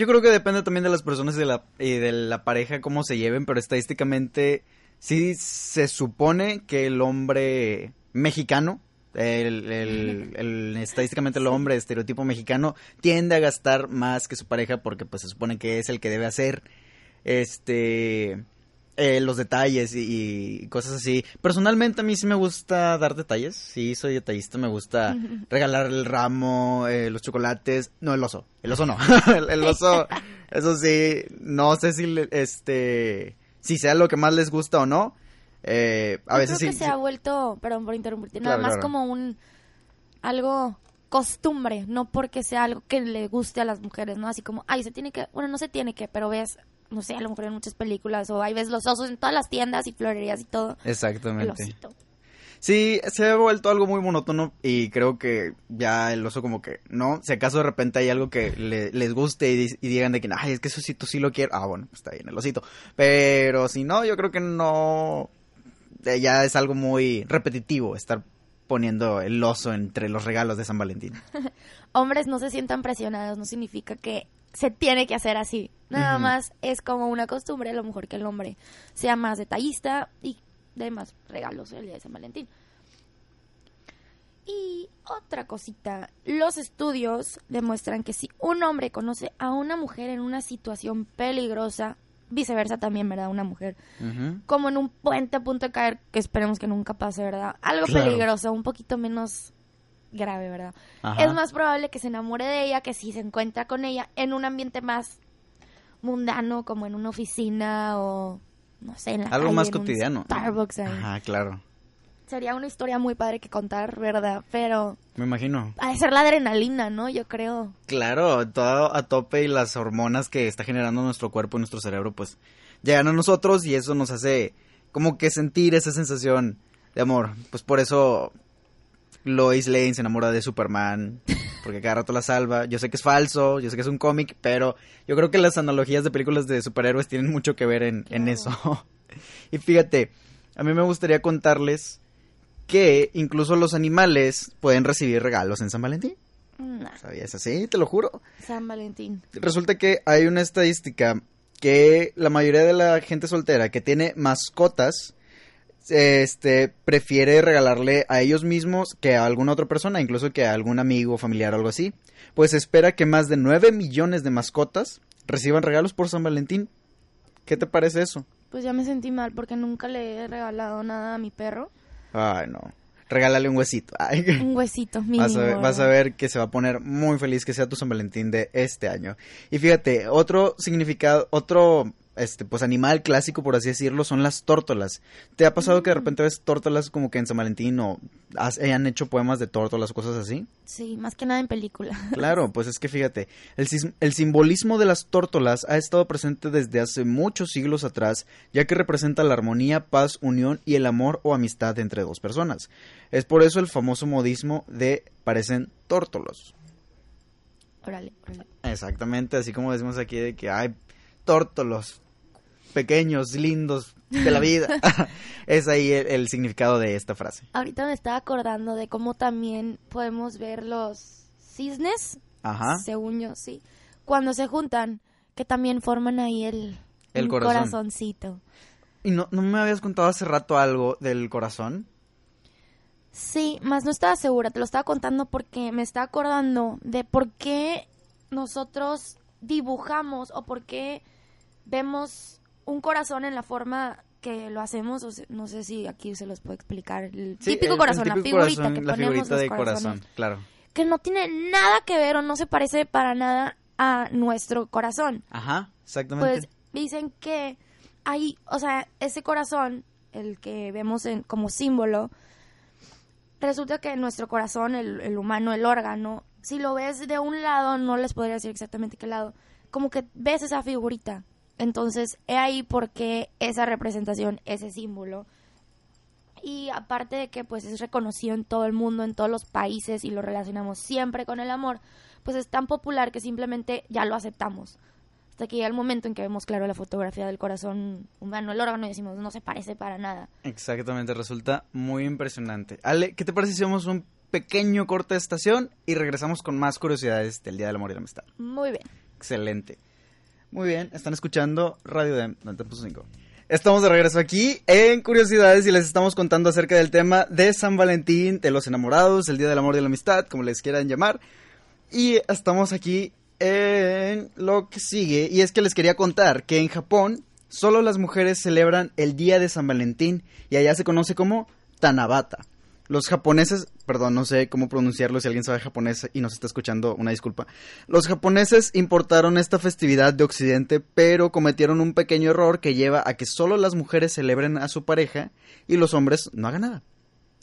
yo 0.00 0.06
creo 0.06 0.22
que 0.22 0.30
depende 0.30 0.62
también 0.62 0.82
de 0.84 0.88
las 0.88 1.02
personas 1.02 1.36
y 1.36 1.40
de 1.40 1.44
la, 1.44 1.64
y 1.78 1.98
de 1.98 2.10
la 2.10 2.42
pareja 2.42 2.80
cómo 2.80 3.04
se 3.04 3.18
lleven, 3.18 3.44
pero 3.44 3.60
estadísticamente 3.60 4.64
sí 4.98 5.34
se 5.34 5.88
supone 5.88 6.62
que 6.66 6.86
el 6.86 7.02
hombre 7.02 7.92
mexicano, 8.14 8.80
el, 9.12 9.70
el- 9.70 10.32
el- 10.36 10.76
estadísticamente 10.78 11.38
el 11.38 11.46
hombre 11.48 11.76
estereotipo 11.76 12.24
mexicano 12.24 12.74
tiende 13.02 13.34
a 13.34 13.40
gastar 13.40 13.88
más 13.88 14.26
que 14.26 14.36
su 14.36 14.46
pareja 14.46 14.78
porque 14.82 15.04
pues 15.04 15.20
se 15.20 15.28
supone 15.28 15.58
que 15.58 15.78
es 15.78 15.90
el 15.90 16.00
que 16.00 16.08
debe 16.08 16.24
hacer. 16.24 16.62
Este 17.24 18.42
eh, 18.96 19.20
los 19.20 19.36
detalles 19.36 19.94
y, 19.94 20.60
y 20.62 20.66
cosas 20.68 20.92
así. 20.94 21.24
Personalmente 21.40 22.00
a 22.02 22.04
mí 22.04 22.16
sí 22.16 22.26
me 22.26 22.34
gusta 22.34 22.98
dar 22.98 23.14
detalles, 23.14 23.56
sí 23.56 23.94
soy 23.94 24.14
detallista, 24.14 24.58
me 24.58 24.68
gusta 24.68 25.16
regalar 25.50 25.86
el 25.86 26.04
ramo, 26.04 26.86
eh, 26.88 27.10
los 27.10 27.22
chocolates, 27.22 27.92
no 28.00 28.12
el 28.14 28.22
oso, 28.22 28.44
el 28.62 28.72
oso 28.72 28.86
no, 28.86 28.96
el, 29.34 29.48
el 29.50 29.62
oso, 29.64 30.06
eso 30.50 30.76
sí, 30.76 31.22
no 31.40 31.76
sé 31.76 31.92
si 31.92 32.06
le- 32.06 32.28
este 32.32 33.36
si 33.60 33.76
sea 33.78 33.94
lo 33.94 34.08
que 34.08 34.16
más 34.16 34.34
les 34.34 34.50
gusta 34.50 34.80
o 34.80 34.86
no. 34.86 35.14
Eh, 35.62 36.18
a 36.26 36.34
Yo 36.34 36.38
veces 36.40 36.58
creo 36.58 36.70
sí, 36.70 36.76
que 36.78 36.84
se 36.84 36.84
sí. 36.86 36.90
ha 36.90 36.96
vuelto, 36.96 37.58
perdón 37.60 37.84
por 37.84 37.94
interrumpirte, 37.94 38.40
nada 38.40 38.56
Claro, 38.56 38.62
más 38.62 38.72
claro. 38.72 38.82
como 38.82 39.04
un 39.04 39.36
algo 40.22 40.78
costumbre, 41.08 41.84
no 41.88 42.04
porque 42.10 42.42
sea 42.42 42.64
algo 42.64 42.82
que 42.86 43.00
le 43.00 43.26
guste 43.28 43.60
a 43.60 43.64
las 43.64 43.80
mujeres, 43.80 44.16
¿no? 44.16 44.28
Así 44.28 44.42
como, 44.42 44.64
ay, 44.68 44.82
se 44.84 44.90
tiene 44.92 45.10
que, 45.12 45.26
bueno, 45.32 45.48
no 45.48 45.58
se 45.58 45.68
tiene 45.68 45.92
que, 45.94 46.06
pero 46.08 46.28
ves, 46.28 46.58
no 46.90 47.02
sé, 47.02 47.14
a 47.14 47.20
lo 47.20 47.28
mejor 47.30 47.44
en 47.46 47.52
muchas 47.54 47.74
películas 47.74 48.30
o 48.30 48.42
ahí 48.42 48.52
ves 48.54 48.68
los 48.68 48.86
osos 48.86 49.08
en 49.08 49.16
todas 49.16 49.34
las 49.34 49.48
tiendas 49.48 49.86
y 49.86 49.92
florerías 49.92 50.40
y 50.40 50.44
todo. 50.44 50.76
El 50.84 50.90
Exactamente. 50.90 51.62
osito. 51.62 51.90
Sí, 52.62 53.00
se 53.10 53.26
ha 53.26 53.36
vuelto 53.36 53.70
algo 53.70 53.86
muy 53.86 54.02
monótono 54.02 54.52
y 54.62 54.90
creo 54.90 55.18
que 55.18 55.54
ya 55.70 56.12
el 56.12 56.26
oso 56.26 56.42
como 56.42 56.60
que, 56.60 56.80
¿no? 56.90 57.20
Si 57.22 57.32
acaso 57.32 57.56
de 57.56 57.62
repente 57.62 58.00
hay 58.00 58.10
algo 58.10 58.28
que 58.28 58.50
le- 58.54 58.92
les 58.92 59.14
guste 59.14 59.50
y, 59.50 59.56
di- 59.56 59.76
y 59.80 59.88
digan 59.88 60.12
de 60.12 60.20
que, 60.20 60.28
ay, 60.36 60.52
es 60.52 60.60
que 60.60 60.68
eso 60.68 60.80
osito 60.80 61.06
sí 61.06 61.20
lo 61.20 61.32
quiero. 61.32 61.54
Ah, 61.54 61.64
bueno, 61.66 61.88
está 61.92 62.10
bien 62.10 62.28
el 62.28 62.36
osito. 62.36 62.62
Pero 62.96 63.66
si 63.68 63.82
no, 63.84 64.04
yo 64.04 64.14
creo 64.18 64.30
que 64.30 64.40
no, 64.40 65.30
eh, 66.04 66.20
ya 66.20 66.44
es 66.44 66.54
algo 66.54 66.74
muy 66.74 67.24
repetitivo 67.24 67.96
estar 67.96 68.22
poniendo 68.66 69.22
el 69.22 69.42
oso 69.42 69.72
entre 69.72 70.10
los 70.10 70.24
regalos 70.26 70.58
de 70.58 70.66
San 70.66 70.76
Valentín. 70.76 71.14
Hombres 71.92 72.26
no 72.26 72.38
se 72.38 72.50
sientan 72.50 72.82
presionados, 72.82 73.38
no 73.38 73.46
significa 73.46 73.96
que 73.96 74.26
se 74.52 74.70
tiene 74.70 75.06
que 75.06 75.14
hacer 75.14 75.36
así. 75.36 75.70
Nada 75.88 76.18
más 76.18 76.52
es 76.62 76.82
como 76.82 77.08
una 77.08 77.26
costumbre, 77.26 77.70
a 77.70 77.72
lo 77.74 77.82
mejor 77.82 78.06
que 78.06 78.16
el 78.16 78.24
hombre 78.26 78.56
sea 78.94 79.16
más 79.16 79.38
detallista 79.38 80.08
y 80.22 80.38
dé 80.76 80.90
más 80.90 81.14
regalos 81.28 81.72
el 81.72 81.84
día 81.86 81.94
de 81.94 82.00
San 82.00 82.12
Valentín. 82.12 82.48
Y 84.46 84.88
otra 85.04 85.46
cosita, 85.46 86.10
los 86.24 86.58
estudios 86.58 87.38
demuestran 87.48 88.02
que 88.02 88.12
si 88.12 88.28
un 88.38 88.62
hombre 88.62 88.90
conoce 88.90 89.32
a 89.38 89.52
una 89.52 89.76
mujer 89.76 90.10
en 90.10 90.20
una 90.20 90.40
situación 90.40 91.04
peligrosa, 91.04 91.96
viceversa 92.30 92.78
también, 92.78 93.08
¿verdad? 93.08 93.28
Una 93.30 93.44
mujer, 93.44 93.76
como 94.46 94.68
en 94.68 94.76
un 94.76 94.88
puente 94.88 95.36
a 95.36 95.40
punto 95.44 95.66
de 95.66 95.72
caer, 95.72 96.00
que 96.10 96.18
esperemos 96.18 96.58
que 96.58 96.66
nunca 96.66 96.94
pase, 96.94 97.22
¿verdad? 97.22 97.56
Algo 97.62 97.86
Claro. 97.86 98.04
peligroso, 98.06 98.52
un 98.52 98.62
poquito 98.62 98.96
menos 98.98 99.52
grave, 100.12 100.48
¿verdad? 100.50 100.74
Ajá. 101.02 101.24
Es 101.24 101.32
más 101.34 101.52
probable 101.52 101.88
que 101.90 101.98
se 101.98 102.08
enamore 102.08 102.44
de 102.44 102.64
ella 102.64 102.80
que 102.80 102.94
si 102.94 103.12
se 103.12 103.20
encuentra 103.20 103.66
con 103.66 103.84
ella 103.84 104.08
en 104.16 104.32
un 104.32 104.44
ambiente 104.44 104.80
más 104.82 105.18
mundano, 106.02 106.64
como 106.64 106.86
en 106.86 106.94
una 106.94 107.10
oficina 107.10 107.98
o 107.98 108.40
no 108.80 108.96
sé, 108.96 109.12
en 109.12 109.22
la 109.22 109.26
Algo 109.28 109.46
calle, 109.48 109.56
más 109.56 109.68
en 109.68 109.74
un 109.74 109.80
cotidiano. 109.80 110.22
Starbucks 110.24 110.78
ahí. 110.78 110.86
Ajá, 110.86 111.20
claro. 111.20 111.60
Sería 112.26 112.54
una 112.54 112.68
historia 112.68 112.98
muy 113.00 113.16
padre 113.16 113.40
que 113.40 113.48
contar, 113.50 113.98
¿verdad? 113.98 114.44
Pero 114.52 114.96
Me 115.16 115.24
imagino. 115.24 115.74
ha 115.78 115.90
de 115.90 115.96
ser 115.98 116.12
la 116.12 116.20
adrenalina, 116.20 116.88
¿no? 116.88 117.08
Yo 117.08 117.26
creo. 117.26 117.72
Claro, 117.86 118.48
todo 118.48 118.94
a 118.94 119.02
tope 119.02 119.42
y 119.42 119.48
las 119.48 119.76
hormonas 119.76 120.28
que 120.28 120.46
está 120.46 120.62
generando 120.62 121.02
nuestro 121.02 121.30
cuerpo 121.30 121.56
y 121.58 121.60
nuestro 121.60 121.80
cerebro, 121.80 122.12
pues 122.12 122.38
llegan 122.82 123.08
a 123.08 123.12
nosotros 123.12 123.66
y 123.66 123.74
eso 123.74 123.94
nos 123.96 124.12
hace 124.12 124.54
como 124.92 125.18
que 125.18 125.30
sentir 125.30 125.74
esa 125.74 125.90
sensación 125.90 126.56
de 126.94 127.02
amor. 127.02 127.30
Pues 127.50 127.64
por 127.64 127.80
eso 127.80 128.32
Lois 129.24 129.68
Lane 129.68 129.94
se 129.94 130.00
enamora 130.00 130.30
de 130.32 130.42
Superman, 130.42 131.20
porque 131.64 131.80
cada 131.80 131.96
rato 131.96 132.12
la 132.12 132.22
salva. 132.22 132.64
Yo 132.64 132.78
sé 132.78 132.90
que 132.90 132.96
es 132.96 133.02
falso, 133.02 133.60
yo 133.60 133.70
sé 133.70 133.76
que 133.76 133.82
es 133.82 133.88
un 133.88 133.98
cómic, 133.98 134.36
pero 134.40 134.76
yo 135.06 135.16
creo 135.16 135.30
que 135.30 135.38
las 135.38 135.58
analogías 135.58 136.04
de 136.04 136.10
películas 136.10 136.46
de 136.46 136.62
superhéroes 136.62 137.08
tienen 137.08 137.30
mucho 137.30 137.56
que 137.56 137.66
ver 137.66 137.82
en, 137.82 138.04
en 138.10 138.28
eso. 138.28 138.86
y 139.50 139.58
fíjate, 139.58 140.10
a 140.56 140.62
mí 140.62 140.74
me 140.74 140.82
gustaría 140.82 141.20
contarles 141.22 142.00
que 142.66 143.10
incluso 143.14 143.56
los 143.56 143.74
animales 143.74 144.52
pueden 144.60 144.84
recibir 144.84 145.22
regalos 145.22 145.60
en 145.60 145.70
San 145.70 145.82
Valentín. 145.82 146.14
Nah, 146.58 146.96
¿Sabías 146.98 147.34
así? 147.34 147.66
Te 147.66 147.78
lo 147.78 147.86
juro. 147.86 148.22
San 148.46 148.68
Valentín. 148.68 149.22
Resulta 149.32 149.76
que 149.76 150.02
hay 150.06 150.26
una 150.26 150.40
estadística 150.40 151.20
que 151.60 152.12
la 152.16 152.30
mayoría 152.30 152.64
de 152.64 152.72
la 152.72 153.00
gente 153.00 153.28
soltera 153.28 153.70
que 153.70 153.80
tiene 153.80 154.12
mascotas 154.16 155.14
este 155.88 156.72
prefiere 156.84 157.42
regalarle 157.42 158.04
a 158.08 158.20
ellos 158.20 158.44
mismos 158.44 158.96
que 159.00 159.16
a 159.16 159.24
alguna 159.24 159.52
otra 159.52 159.66
persona, 159.66 160.00
incluso 160.00 160.32
que 160.32 160.46
a 160.46 160.54
algún 160.54 160.78
amigo, 160.78 161.18
familiar 161.18 161.54
o 161.54 161.56
algo 161.56 161.68
así. 161.68 161.92
Pues 162.34 162.54
espera 162.54 162.92
que 162.92 163.06
más 163.06 163.28
de 163.28 163.36
9 163.36 163.72
millones 163.72 164.22
de 164.22 164.30
mascotas 164.30 165.00
reciban 165.26 165.62
regalos 165.62 165.92
por 165.92 166.08
San 166.08 166.22
Valentín. 166.22 166.68
¿Qué 167.44 167.56
te 167.56 167.66
parece 167.66 168.02
eso? 168.02 168.24
Pues 168.50 168.64
ya 168.64 168.72
me 168.72 168.84
sentí 168.84 169.10
mal 169.10 169.32
porque 169.32 169.56
nunca 169.56 169.88
le 169.88 170.16
he 170.16 170.28
regalado 170.28 170.82
nada 170.82 171.14
a 171.14 171.18
mi 171.18 171.30
perro. 171.30 171.70
Ay, 172.12 172.48
no. 172.48 172.60
Regálale 173.08 173.48
un 173.48 173.56
huesito. 173.56 173.94
Ay. 173.98 174.24
Un 174.40 174.56
huesito 174.56 175.02
mínimo. 175.02 175.24
Vas 175.24 175.36
a, 175.36 175.40
ver, 175.40 175.56
vas 175.56 175.80
a 175.80 175.86
ver 175.86 176.14
que 176.14 176.28
se 176.28 176.38
va 176.38 176.46
a 176.46 176.50
poner 176.50 176.80
muy 176.80 177.18
feliz 177.18 177.44
que 177.44 177.52
sea 177.52 177.68
tu 177.68 177.74
San 177.74 177.88
Valentín 177.88 178.30
de 178.30 178.50
este 178.52 178.88
año. 178.88 179.16
Y 179.50 179.58
fíjate, 179.58 180.08
otro 180.08 180.54
significado, 180.58 181.26
otro 181.30 181.92
este 182.16 182.44
pues 182.44 182.62
animal 182.62 183.02
clásico 183.02 183.42
por 183.42 183.56
así 183.56 183.68
decirlo 183.68 184.04
son 184.04 184.22
las 184.22 184.42
tórtolas. 184.42 185.00
¿Te 185.36 185.46
ha 185.46 185.54
pasado 185.54 185.82
que 185.82 185.90
de 185.90 185.94
repente 185.94 186.22
ves 186.22 186.40
tórtolas 186.42 186.90
como 186.90 187.10
que 187.10 187.18
en 187.18 187.26
San 187.26 187.36
Valentín 187.36 187.78
o 187.80 187.98
has- 188.36 188.58
hayan 188.58 188.86
hecho 188.86 189.06
poemas 189.06 189.38
de 189.38 189.46
tórtolas 189.46 189.90
o 189.90 189.94
cosas 189.94 190.16
así? 190.16 190.46
Sí, 190.64 190.96
más 190.96 191.14
que 191.14 191.24
nada 191.26 191.40
en 191.40 191.48
película. 191.48 191.98
Claro, 192.12 192.52
pues 192.52 192.66
es 192.66 192.78
que 192.78 192.88
fíjate, 192.88 193.28
el, 193.56 193.68
el 194.00 194.12
simbolismo 194.12 194.78
de 194.78 194.86
las 194.86 195.06
tórtolas 195.06 195.64
ha 195.68 195.76
estado 195.76 196.06
presente 196.06 196.50
desde 196.50 196.80
hace 196.80 197.04
muchos 197.04 197.50
siglos 197.50 197.84
atrás, 197.84 198.26
ya 198.52 198.64
que 198.66 198.74
representa 198.74 199.24
la 199.24 199.34
armonía, 199.34 199.86
paz, 199.86 200.18
unión 200.20 200.60
y 200.64 200.74
el 200.74 200.86
amor 200.86 201.20
o 201.22 201.34
amistad 201.34 201.78
entre 201.78 202.02
dos 202.02 202.20
personas. 202.20 202.68
Es 203.10 203.24
por 203.24 203.42
eso 203.42 203.60
el 203.60 203.68
famoso 203.68 204.06
modismo 204.06 204.64
de 204.68 205.04
parecen 205.24 205.70
tórtolos. 205.86 206.54
Órale, 207.86 208.12
órale. 208.24 208.46
Exactamente, 208.62 209.36
así 209.38 209.52
como 209.52 209.72
decimos 209.72 209.96
aquí 209.96 210.16
de 210.16 210.34
que 210.34 210.50
hay 210.50 210.74
tórtolos 211.30 212.00
pequeños, 212.74 213.34
lindos 213.36 213.94
de 214.10 214.32
la 214.32 214.40
vida. 214.40 214.66
es 215.46 215.68
ahí 215.68 215.92
el, 215.92 216.08
el 216.08 216.28
significado 216.28 216.80
de 216.80 216.96
esta 216.96 217.14
frase. 217.14 217.46
Ahorita 217.52 217.86
me 217.86 217.92
estaba 217.92 218.16
acordando 218.16 218.74
de 218.74 218.88
cómo 218.88 219.14
también 219.14 219.78
podemos 219.90 220.38
ver 220.38 220.64
los 220.64 221.26
cisnes, 221.40 222.18
Ajá. 222.42 222.78
según 222.84 223.20
yo, 223.20 223.36
sí, 223.36 223.62
cuando 224.04 224.34
se 224.34 224.48
juntan, 224.48 225.00
que 225.36 225.44
también 225.44 225.82
forman 225.82 226.18
ahí 226.18 226.46
el, 226.46 226.76
El 227.14 227.28
corazón. 227.28 227.54
corazoncito. 227.54 228.40
¿Y 229.04 229.12
no, 229.12 229.28
no 229.30 229.42
me 229.42 229.60
habías 229.60 229.80
contado 229.80 230.08
hace 230.08 230.24
rato 230.24 230.58
algo 230.58 230.96
del 230.98 231.30
corazón? 231.30 231.86
Sí, 233.12 233.60
más 233.62 233.84
no 233.84 233.92
estaba 233.92 234.16
segura, 234.16 234.50
te 234.50 234.58
lo 234.58 234.64
estaba 234.64 234.82
contando 234.82 235.26
porque 235.26 235.70
me 235.70 235.82
estaba 235.82 236.06
acordando 236.06 236.80
de 236.82 237.04
por 237.04 237.30
qué 237.30 237.86
nosotros 238.30 239.16
dibujamos 239.40 240.32
o 240.34 240.42
por 240.42 240.62
qué 240.62 241.02
vemos 241.70 242.40
un 242.64 242.80
corazón 242.80 243.24
en 243.24 243.34
la 243.34 243.42
forma 243.42 244.04
que 244.20 244.50
lo 244.50 244.60
hacemos, 244.60 245.02
o 245.02 245.10
se- 245.12 245.26
no 245.30 245.46
sé 245.46 245.64
si 245.64 245.86
aquí 245.86 246.14
se 246.14 246.26
los 246.26 246.40
puedo 246.40 246.54
explicar, 246.54 247.04
el 247.04 247.38
Sí, 247.40 247.52
típico 247.52 247.66
el- 247.66 247.72
el 247.72 247.78
corazón, 247.78 248.08
la 248.08 248.14
figurita 248.16 248.32
corazón, 248.56 248.74
que 248.74 248.80
la 248.82 248.92
ponemos 248.92 249.12
figurita 249.14 249.36
de 249.36 249.48
corazón, 249.48 250.00
claro. 250.14 250.38
que 250.74 250.84
no 250.84 250.98
tiene 250.98 251.28
nada 251.50 251.80
que 251.86 251.96
ver 251.96 252.16
o 252.16 252.22
no 252.22 252.36
se 252.36 252.46
parece 252.46 252.84
para 252.86 253.14
nada 253.14 253.56
a 253.78 254.08
nuestro 254.12 254.66
corazón. 254.66 255.22
Ajá, 255.30 255.70
exactamente. 255.84 256.30
Pues 256.42 256.48
dicen 256.74 257.12
que 257.18 257.56
hay, 258.04 258.36
o 258.46 258.58
sea, 258.58 258.86
ese 259.00 259.22
corazón, 259.22 259.84
el 260.12 260.38
que 260.38 260.70
vemos 260.72 261.06
en, 261.06 261.22
como 261.22 261.48
símbolo, 261.48 262.10
resulta 263.40 263.78
que 263.78 263.96
nuestro 263.96 264.28
corazón, 264.28 264.74
el, 264.74 265.00
el 265.00 265.16
humano, 265.16 265.52
el 265.54 265.64
órgano, 265.64 266.24
si 266.42 266.58
lo 266.58 266.74
ves 266.74 267.06
de 267.08 267.18
un 267.18 267.42
lado, 267.42 267.78
no 267.78 267.96
les 267.96 268.12
podría 268.12 268.34
decir 268.34 268.50
exactamente 268.50 268.96
qué 268.98 269.06
lado, 269.06 269.34
como 269.70 269.88
que 269.90 270.04
ves 270.14 270.42
esa 270.42 270.62
figurita. 270.62 271.24
Entonces, 271.60 272.18
he 272.26 272.38
ahí 272.38 272.62
porque 272.62 273.28
esa 273.38 273.66
representación, 273.66 274.40
ese 274.46 274.70
símbolo. 274.70 275.26
Y 276.42 276.70
aparte 276.70 277.16
de 277.16 277.28
que 277.28 277.44
pues 277.44 277.66
es 277.66 277.80
reconocido 277.80 278.34
en 278.34 278.44
todo 278.44 278.64
el 278.64 278.72
mundo, 278.72 279.04
en 279.04 279.14
todos 279.14 279.28
los 279.28 279.44
países 279.44 280.06
y 280.06 280.10
lo 280.10 280.22
relacionamos 280.22 280.78
siempre 280.78 281.26
con 281.26 281.38
el 281.38 281.50
amor, 281.50 281.80
pues 282.22 282.34
es 282.38 282.48
tan 282.48 282.66
popular 282.66 283.12
que 283.12 283.20
simplemente 283.20 283.84
ya 283.90 284.06
lo 284.06 284.14
aceptamos. 284.14 284.78
Hasta 285.32 285.48
que 285.48 285.56
llega 285.56 285.68
el 285.68 285.74
momento 285.74 286.08
en 286.08 286.14
que 286.14 286.22
vemos 286.22 286.46
claro 286.46 286.66
la 286.66 286.72
fotografía 286.72 287.26
del 287.26 287.36
corazón 287.36 288.08
humano, 288.20 288.52
el 288.52 288.60
órgano, 288.62 288.86
y 288.86 288.88
decimos, 288.88 289.18
no 289.18 289.30
se 289.30 289.42
parece 289.42 289.76
para 289.76 289.98
nada. 289.98 290.30
Exactamente, 290.44 291.12
resulta 291.12 291.64
muy 291.74 292.06
impresionante. 292.06 292.80
Ale, 292.82 293.14
¿qué 293.14 293.26
te 293.26 293.34
parece 293.34 293.52
si 293.52 293.62
hacemos 293.62 293.84
un 293.84 294.06
pequeño 294.30 294.86
corte 294.86 295.12
de 295.12 295.18
estación 295.18 295.68
y 295.84 295.94
regresamos 295.94 296.40
con 296.40 296.58
más 296.58 296.78
curiosidades 296.78 297.42
del 297.42 297.58
Día 297.58 297.66
del 297.66 297.76
Amor 297.76 297.90
y 297.90 297.94
la 297.94 297.98
Amistad? 297.98 298.24
Muy 298.38 298.70
bien. 298.70 298.84
Excelente. 299.16 299.76
Muy 300.52 300.66
bien, 300.66 300.90
están 300.92 301.12
escuchando 301.12 301.78
Radio 301.84 302.16
Dem 302.16 302.34
90.5. 302.44 303.04
Estamos 303.48 303.82
de 303.82 303.88
regreso 303.88 304.18
aquí 304.18 304.60
en 304.66 305.00
Curiosidades 305.00 305.64
y 305.64 305.70
les 305.70 305.86
estamos 305.86 306.16
contando 306.16 306.50
acerca 306.50 306.74
del 306.74 306.90
tema 306.90 307.24
de 307.30 307.54
San 307.54 307.76
Valentín, 307.76 308.40
de 308.40 308.50
los 308.50 308.66
enamorados, 308.66 309.28
el 309.28 309.38
Día 309.38 309.48
del 309.48 309.58
Amor 309.58 309.76
y 309.76 309.80
la 309.80 309.86
Amistad, 309.86 310.26
como 310.26 310.42
les 310.42 310.60
quieran 310.60 310.88
llamar. 310.88 311.20
Y 311.92 312.20
estamos 312.26 312.72
aquí 312.72 313.12
en 313.38 314.32
lo 314.34 314.68
que 314.68 314.80
sigue. 314.80 315.28
Y 315.30 315.42
es 315.42 315.52
que 315.52 315.62
les 315.62 315.72
quería 315.72 315.94
contar 315.94 316.42
que 316.42 316.58
en 316.58 316.66
Japón 316.66 317.24
solo 317.48 317.80
las 317.80 317.98
mujeres 317.98 318.40
celebran 318.42 318.90
el 318.96 319.14
Día 319.14 319.38
de 319.38 319.48
San 319.48 319.68
Valentín 319.68 320.24
y 320.48 320.56
allá 320.56 320.74
se 320.74 320.82
conoce 320.82 321.14
como 321.14 321.46
Tanabata. 321.78 322.38
Los 322.90 323.06
japoneses, 323.06 323.68
perdón, 323.86 324.16
no 324.16 324.24
sé 324.24 324.48
cómo 324.48 324.68
pronunciarlo, 324.68 325.20
si 325.20 325.28
alguien 325.28 325.44
sabe 325.44 325.60
japonés 325.60 326.10
y 326.12 326.20
nos 326.20 326.32
está 326.32 326.48
escuchando, 326.48 326.96
una 326.96 327.12
disculpa. 327.12 327.46
Los 327.86 328.08
japoneses 328.08 328.72
importaron 328.74 329.38
esta 329.38 329.60
festividad 329.60 330.12
de 330.12 330.24
Occidente, 330.24 330.80
pero 330.80 331.30
cometieron 331.30 331.80
un 331.80 331.94
pequeño 331.94 332.30
error 332.30 332.58
que 332.58 332.74
lleva 332.74 333.04
a 333.06 333.14
que 333.14 333.26
solo 333.26 333.56
las 333.56 333.76
mujeres 333.76 334.14
celebren 334.14 334.58
a 334.58 334.66
su 334.66 334.84
pareja 334.84 335.30
y 335.68 335.76
los 335.76 335.94
hombres 335.94 336.30
no 336.32 336.48
hagan 336.48 336.62
nada. 336.62 336.82